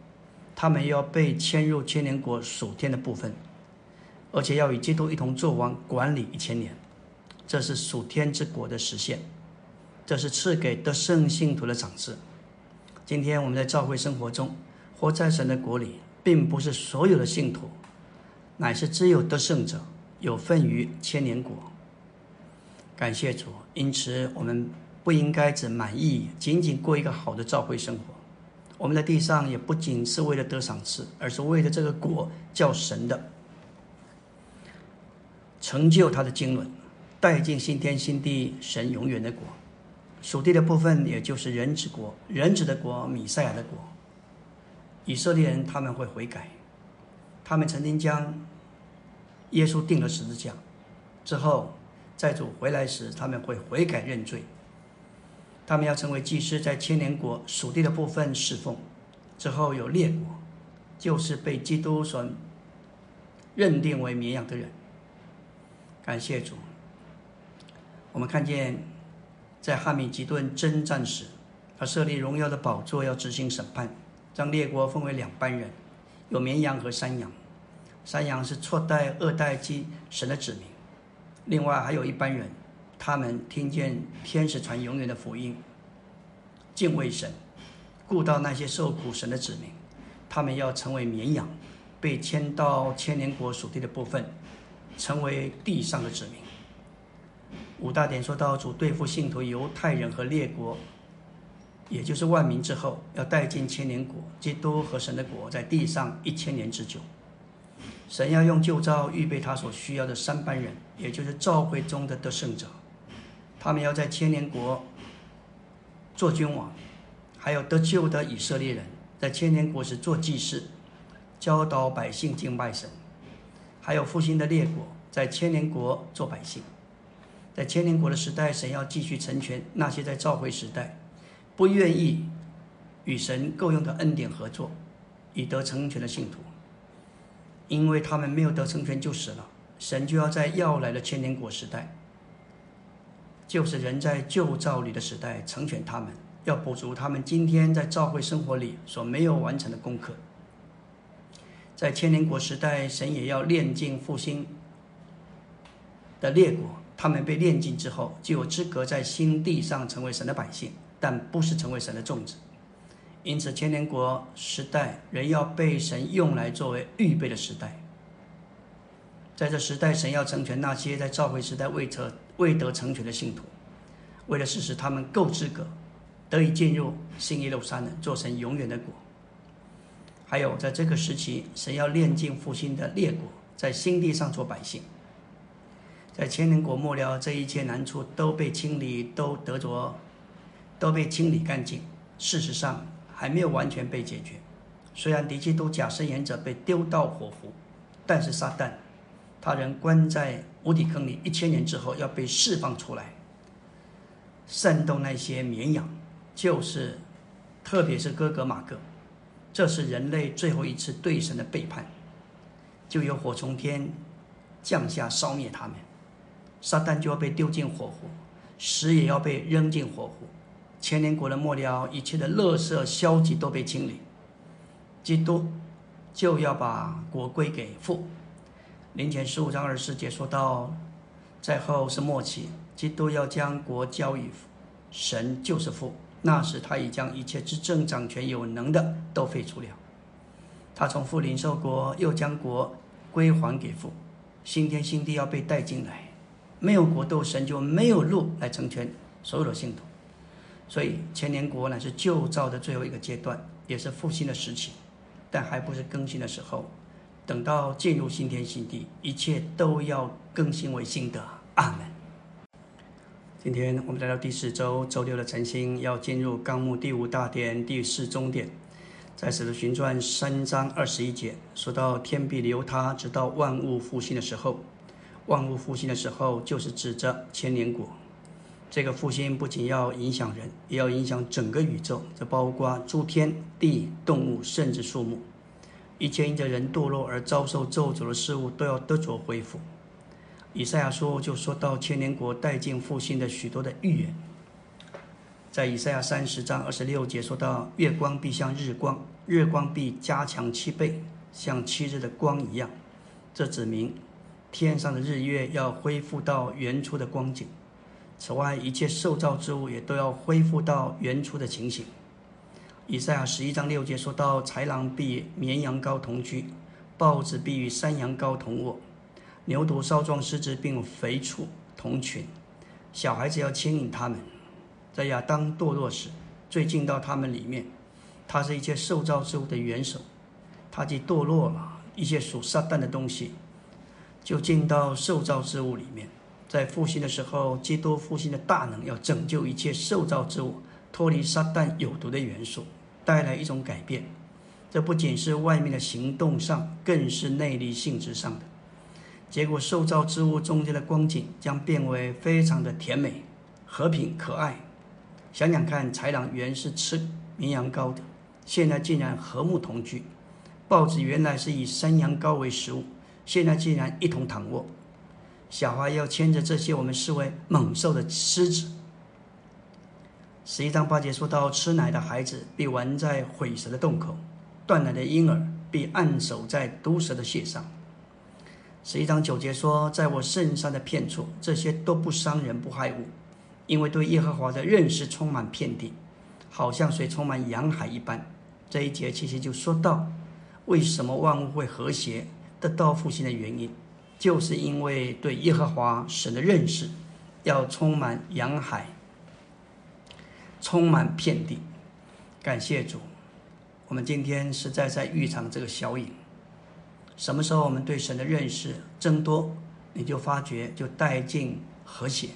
[0.56, 3.34] 他们要被迁入千年国属天的部分，
[4.32, 6.76] 而且要与基督一同做王，管理一千年。
[7.48, 9.20] 这是属天之国的实现，
[10.06, 12.18] 这是赐给得胜信徒的赏赐。
[13.06, 14.56] 今天我们在教会生活中，
[14.98, 17.70] 活在神的国里，并不是所有的信徒。
[18.58, 19.82] 乃是只有得胜者
[20.20, 21.52] 有份于千年国。
[22.96, 24.70] 感谢主，因此我们
[25.04, 28.04] 不应该只满意仅仅过一个好的教会生活。
[28.78, 33.31] 我们在地上也不仅是为了得赏赐，而是为了这个国叫神的，
[35.62, 36.70] 成就他的经纶，
[37.22, 39.44] 带进新天新地神永远的国。
[40.22, 43.78] 属地的部分也就是人之国，人子的国，米赛亚的国。
[45.06, 46.50] 以色列人他们会悔改，
[47.46, 48.34] 他们曾经将。
[49.52, 50.54] 耶稣定了十字架
[51.26, 51.74] 之后，
[52.16, 54.46] 在主回来时，他们会悔改认罪。
[55.68, 58.78] 他们要成为祭司，在千年国属地的部分侍奉。
[59.38, 60.40] 之后有列国，
[60.98, 62.26] 就是被基督所
[63.54, 64.70] 认定为绵羊的人。
[66.12, 66.56] 感谢主。
[68.12, 68.84] 我们看见，
[69.62, 71.28] 在哈米吉顿征战时，
[71.80, 73.88] 他设立荣耀的宝座，要执行审判，
[74.34, 75.72] 将列国分为两班人，
[76.28, 77.32] 有绵羊和山羊。
[78.04, 80.64] 山羊是错代、二代基神的子民，
[81.46, 82.50] 另外还有一班人，
[83.00, 85.56] 他们听见天使传永远的福音，
[86.76, 87.32] 敬畏神，
[88.06, 89.70] 顾到那些受苦神的子民，
[90.28, 91.48] 他们要成为绵羊，
[92.02, 94.26] 被迁到千年国属地的部分，
[94.98, 96.36] 成为地上的子民。
[97.80, 100.78] 五大点说到主对付信徒犹太人和列国，
[101.90, 107.00] 也就是万民之后，要带进千年国，基督和神的国在地上一千年之久。
[108.08, 112.68] 神要用旧照预备他所需要的三班人，也就是召会中的得胜者。
[113.60, 114.84] 他们要在千年国
[116.16, 116.72] 做君王，
[117.38, 118.86] 还有得救的以色列人，
[119.20, 120.64] 在千年国时做祭司，
[121.40, 122.90] 教导百姓敬拜神；
[123.82, 126.62] 还有复兴的列国，在千年国做百姓。
[127.54, 130.98] 在千年国的时代，神要继续成全那些在召会时代
[131.58, 132.26] 不愿意
[133.04, 134.72] 与神够用的恩典合作，
[135.34, 136.40] 以得成全的信徒。
[137.68, 139.48] 因为他们没有得成全就死了，
[139.80, 141.96] 神就要在要来的千年国时代，
[143.48, 146.14] 就是人在旧造里的时代成全他们，
[146.46, 150.14] 要补足他们今天在召会生活里所没有完成的功课。
[151.82, 154.46] 在千年国时代，神也要炼尽复兴
[156.20, 162.36] 的列国，他们被炼尽之后，就有资格在新地上成为神的百姓，但不是成为神的种子。
[163.24, 167.82] 因此，千年国时代人要被神用来作为预备的时代。
[169.36, 173.42] 在这时代，神要成全那些在召回时代未成未得成全的信徒，
[174.28, 175.66] 为了使使他们够资格，
[176.30, 178.94] 得以进入新耶路撒冷，做神永远的国。
[180.32, 183.28] 还有，在这个时期，神要炼尽复兴的列国，
[183.58, 184.82] 在新地上做百姓。
[186.14, 189.94] 在千年国末了，这一切难处都被清理，都得着，
[190.80, 191.82] 都被清理干净。
[192.18, 194.36] 事实上，还没有完全被解决。
[194.96, 197.52] 虽然敌基督假圣言者被丢到火湖，
[198.06, 198.72] 但是撒旦，
[199.42, 203.14] 他人关在无底坑里一千年之后要被释放出来，
[204.48, 205.90] 煽动那些绵羊，
[206.34, 207.00] 就是
[207.66, 208.80] 特别是哥哥马各，
[209.54, 211.86] 这是人类最后一次对神的背叛，
[212.88, 213.92] 就有火从天
[214.64, 215.76] 降下烧灭他们，
[216.62, 218.10] 撒旦就要被丢进火湖，
[218.58, 220.28] 死也要被扔进火湖。
[220.80, 224.00] 千年国的末了，一切的乐色消极都被清理，
[225.04, 225.48] 基督
[226.14, 228.08] 就要把国归给父。
[228.94, 230.74] 林前十五章二十节说到，
[231.42, 234.32] 在后是末期，基督要将国交与
[234.90, 235.94] 神，就是父。
[236.24, 239.68] 那时他已将一切执政掌权有能的都废除了。
[240.76, 242.76] 他从父领受国，又将国
[243.12, 243.92] 归还给父。
[244.44, 246.10] 新天新地要被带进来，
[246.60, 248.92] 没有国度，神就没有路来成全
[249.22, 249.84] 所有的信徒。
[250.68, 254.72] 所以，千年国乃是旧造的最后一个阶段，也是复兴的时期，
[255.30, 256.70] 但还不是更新的时候。
[257.26, 261.24] 等到进入新天新地，一切都要更新为新的。
[261.56, 262.01] 阿门。
[263.44, 268.48] 今天我们来到第四周周六的晨星，要进入纲目第五大点第四中点，
[269.16, 274.60] 在《使徒行传》三章二十一节说到：“天必留他，直到万物复兴的时候。
[275.26, 277.90] 万物复兴的时候，就是指着千年国。”
[278.70, 285.18] 这个复兴不仅要影响人，也要影响整个宇宙，这包括诸天地、动物，甚至树木。
[285.98, 289.60] 一切因着人堕落而遭受咒诅的事物，都要得着恢复。
[290.54, 294.14] 以赛亚书就说到千年国带进复兴的许多的预言。
[295.52, 302.70] 在以赛亚三十章二十六节说到，月光必像日光，日光必加强七倍，像七日的光一样。
[303.34, 303.94] 这指明
[304.52, 307.48] 天上的日月要恢复到原初的光景。
[308.18, 311.86] 此外，一切受造之物也都要恢复到原初的情形。
[312.88, 316.46] 以赛亚十一章六节说到：“豺狼必绵羊羔同居，
[316.98, 318.80] 豹子必与山羊羔同卧，
[319.52, 322.26] 牛犊少壮狮子并肥畜同群，
[322.94, 324.18] 小孩子要牵引他们。”
[324.96, 326.08] 在亚当堕落时，
[326.50, 327.66] 最进到他们里面，
[328.30, 330.00] 他是一切受造之物的元首，
[330.72, 333.34] 他既堕落了，一切属撒旦的东西
[334.24, 336.08] 就进到受造之物里面。
[336.48, 340.62] 在复兴的时候，基督复兴的大能要拯救一切受造之物，
[340.94, 342.66] 脱离撒旦有毒的元素，
[343.04, 344.06] 带来一种改变。
[344.70, 348.46] 这不仅是外面的行动上，更是内力性质上的。
[349.32, 353.24] 结果，受造之物中间的光景将变为非常的甜美、
[353.66, 354.58] 和平、可爱。
[355.32, 357.08] 想想看，豺狼原是吃
[357.38, 358.02] 绵羊羔的，
[358.46, 360.02] 现在竟然和睦同居；
[360.68, 362.84] 豹子原来是以山羊羔为食物，
[363.26, 364.66] 现在竟然一同躺卧。
[365.50, 368.70] 小孩要牵着这些我们视为猛兽的狮子。
[370.44, 374.18] 十一章八节说到：吃奶的孩子必玩在毁蛇的洞口，
[374.68, 377.66] 断奶的婴儿必按守在毒蛇的穴上。
[378.84, 383.06] 十一章九节说：在我圣山的片处，这些都不伤人不害物，
[383.68, 385.94] 因为对耶和华的认识充满遍地，
[386.50, 388.26] 好像水充满洋海一般。
[388.72, 390.12] 这一节其实就说到
[390.66, 392.26] 为什么万物会和谐
[392.60, 393.70] 得到复兴的原因。
[394.18, 396.90] 就是因为对耶和华神的认识，
[397.44, 398.88] 要充满洋海，
[400.60, 401.60] 充满遍地。
[402.42, 403.00] 感谢主，
[403.88, 406.12] 我们今天实在在浴场这个小影。
[407.22, 409.56] 什么时候我们对神的认识增多，
[409.94, 412.30] 你就发觉就带进和谐。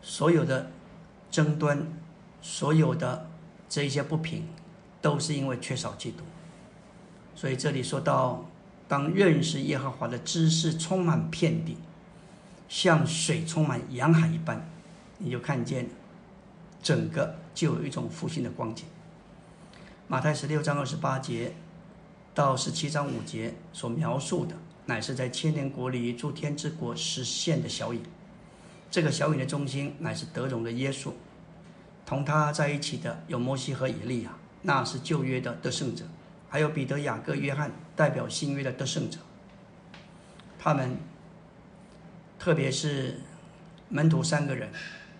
[0.00, 0.70] 所有的
[1.30, 1.86] 争端，
[2.40, 3.28] 所有的
[3.68, 4.48] 这一些不平，
[5.02, 6.24] 都是因为缺少基督。
[7.34, 8.46] 所以这里说到。
[8.86, 11.78] 当认识耶和华的知识充满遍地，
[12.68, 14.68] 像水充满洋海一般，
[15.16, 15.88] 你就看见
[16.82, 18.84] 整个就有一种复兴的光景。
[20.06, 21.54] 马太十六章二十八节
[22.34, 24.56] 到十七章五节所描述的，
[24.86, 28.02] 乃是在千年国里诸天之国实现的小影。
[28.90, 31.12] 这个小影的中心乃是德容的耶稣，
[32.04, 36.04] 同他在一起的有摩西和以利亚，那是旧约的得胜者。
[36.48, 39.18] 还有彼得、雅各、约翰，代表新约的得胜者。
[40.58, 40.96] 他们，
[42.38, 43.20] 特别是
[43.88, 44.70] 门徒三个人，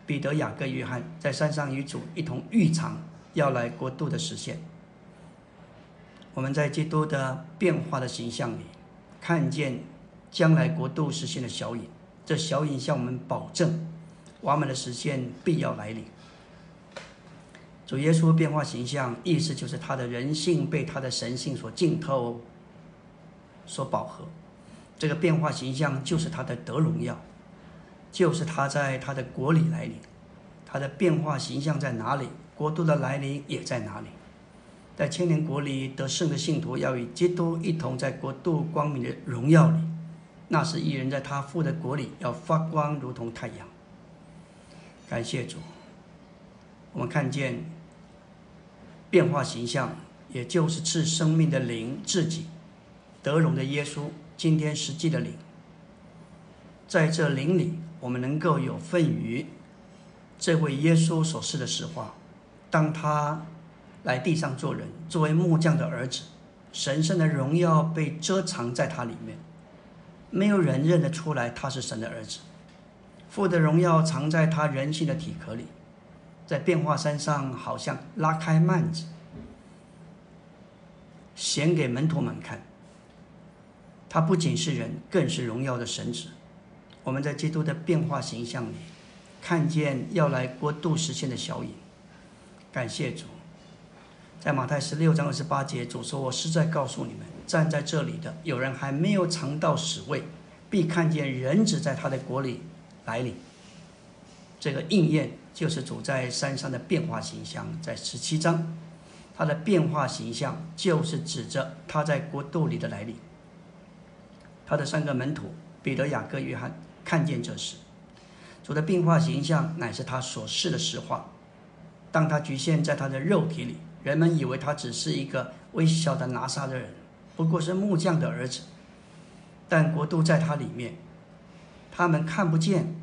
[0.05, 3.01] 彼得、雅各、约翰，在山上与主一同预尝
[3.35, 4.61] 要来国度的实现。
[6.35, 8.65] 我们在基督的变化的形象里，
[9.21, 9.79] 看见
[10.31, 11.85] 将来国度实现的小影。
[12.27, 13.87] 这小影向我们保证，
[14.41, 16.05] 完美的实现必要来临。
[17.87, 22.41] 主耶稣变化形象，意思就是他的人性被他的神性所浸透、
[23.67, 24.25] 所饱和。
[24.99, 27.21] 这个变化形象就是他的得荣耀，
[28.11, 29.97] 就是他在他的国里来临。
[30.67, 32.29] 他的变化形象在哪里？
[32.57, 34.09] 国度的来临也在哪里？
[34.97, 39.79] 在千年国里得胜的信徒要与基督一同在国度光明的荣耀里，
[40.47, 43.67] 那是一人在他父的国里要发光，如同太阳。
[45.09, 45.59] 感谢主，
[46.93, 47.65] 我们看见
[49.11, 49.97] 变化形象，
[50.29, 52.47] 也就是赐生命的灵自己
[53.21, 55.33] 德荣的耶稣，今天实际的灵，
[56.87, 59.45] 在这灵里，我们能够有份于
[60.39, 62.15] 这位耶稣所示的实话，
[62.71, 63.45] 当他。
[64.05, 66.23] 来地上做人，作为木匠的儿子，
[66.73, 69.37] 神圣的荣耀被遮藏在他里面，
[70.31, 72.41] 没有人认得出来他是神的儿子。
[73.29, 75.67] 父的荣耀藏在他人性的体壳里，
[76.47, 79.07] 在变化山上好像拉开幔子，
[81.35, 82.63] 显给门徒们看。
[84.09, 86.29] 他不仅是人，更是荣耀的神子。
[87.03, 88.75] 我们在基督的变化形象里，
[89.43, 91.71] 看见要来国度实现的小影。
[92.71, 93.25] 感谢主。
[94.45, 100.25] 在马太十六章二十八节，主说：“我实在告诉你们，站在这里的有人还没有尝到死味，
[100.69, 102.61] 必看见人子在他的国里
[103.07, 103.35] 来临。”
[104.61, 108.77] 这个应验就是主在山上的变化形象，在十七章，
[109.35, 113.17] 他的变化形象就是指着他在国度里的来临。
[114.67, 117.77] 他的三个门徒彼得、雅各、约翰看见这事，
[118.63, 121.31] 主的变化形象乃是他所示的实话。
[122.13, 123.79] 当他局限在他的肉体里。
[124.05, 126.91] 人们以为他只是一个微小的拿撒勒人，
[127.37, 128.61] 不过是木匠的儿子。
[129.69, 130.95] 但国度在他里面，
[131.91, 132.95] 他们看不见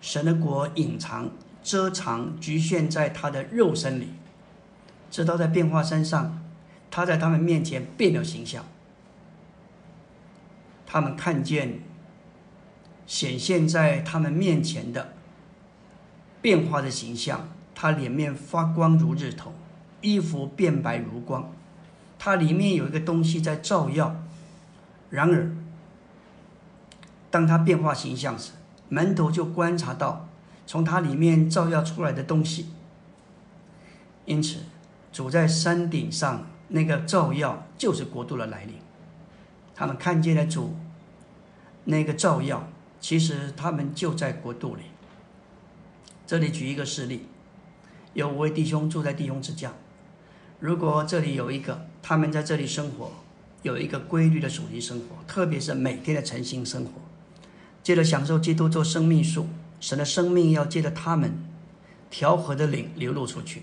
[0.00, 1.32] 神的国隐藏、
[1.62, 4.14] 遮藏、局限在他的肉身里。
[5.10, 6.40] 直到在变化山上，
[6.90, 8.64] 他在他们面前变了形象，
[10.86, 11.80] 他们看见
[13.06, 15.14] 显现在他们面前的
[16.40, 19.52] 变化的形象，他脸面发光如日头。
[20.04, 21.50] 衣服变白如光，
[22.18, 24.14] 它里面有一个东西在照耀。
[25.08, 25.50] 然而，
[27.30, 28.52] 当它变化形象时，
[28.90, 30.28] 门徒就观察到
[30.66, 32.68] 从它里面照耀出来的东西。
[34.26, 34.58] 因此，
[35.10, 38.74] 主在山顶上那个照耀就是国度的来临。
[39.74, 40.76] 他们看见了主
[41.84, 42.68] 那个照耀，
[43.00, 44.82] 其实他们就在国度里。
[46.26, 47.26] 这里举一个事例：
[48.12, 49.72] 有五位弟兄住在弟兄之家。
[50.60, 53.10] 如果这里有一个，他们在这里生活，
[53.62, 56.90] 有一个规律的属灵生活，特别是每天的诚心生活，
[57.82, 59.48] 接着享受基督做生命树，
[59.80, 61.32] 神的生命要借着他们
[62.08, 63.62] 调和的灵流露出去，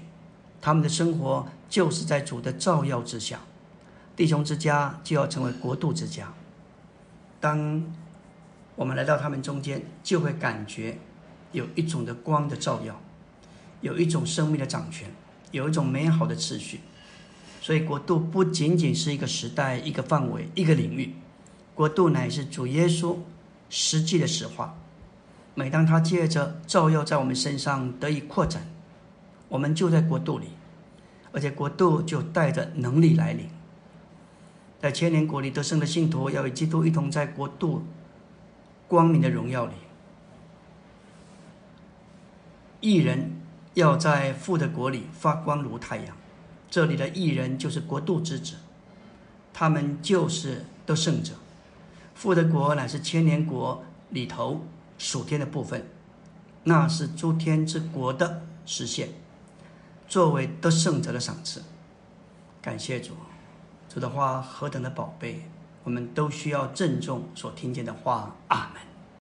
[0.61, 3.39] 他们的生活就是在主的照耀之下，
[4.15, 6.33] 弟兄之家就要成为国度之家。
[7.39, 7.83] 当
[8.75, 10.97] 我们来到他们中间，就会感觉
[11.51, 12.99] 有一种的光的照耀，
[13.81, 15.09] 有一种生命的掌权，
[15.51, 16.79] 有一种美好的秩序。
[17.61, 21.13] 所以，国度不仅仅是一个时代、一个范围、一个领域，
[21.75, 23.17] 国度乃是主耶稣
[23.69, 24.75] 实际的实话。
[25.53, 28.65] 每当他借着照耀在我们身上得以扩展，
[29.49, 30.47] 我们就在国度里，
[31.31, 33.47] 而且国度就带着能力来临。
[34.81, 37.83] 在千年国里得胜的信徒，要与基督一同在国度
[38.87, 39.73] 光明的荣耀里。
[42.79, 43.40] 一人
[43.73, 46.15] 要在父的国里发光如太阳。
[46.69, 48.55] 这里的艺人就是国度之子，
[49.53, 51.33] 他们就是得胜者。
[52.15, 54.65] 父的国乃是千年国里头
[54.97, 55.87] 属天的部分，
[56.63, 59.09] 那是诸天之国的实现，
[60.07, 61.63] 作为得胜者的赏赐。
[62.61, 63.13] 感谢主，
[63.89, 65.43] 主的话何等的宝贝，
[65.83, 68.35] 我们都需要郑重所听见的话。
[68.49, 68.90] 阿门。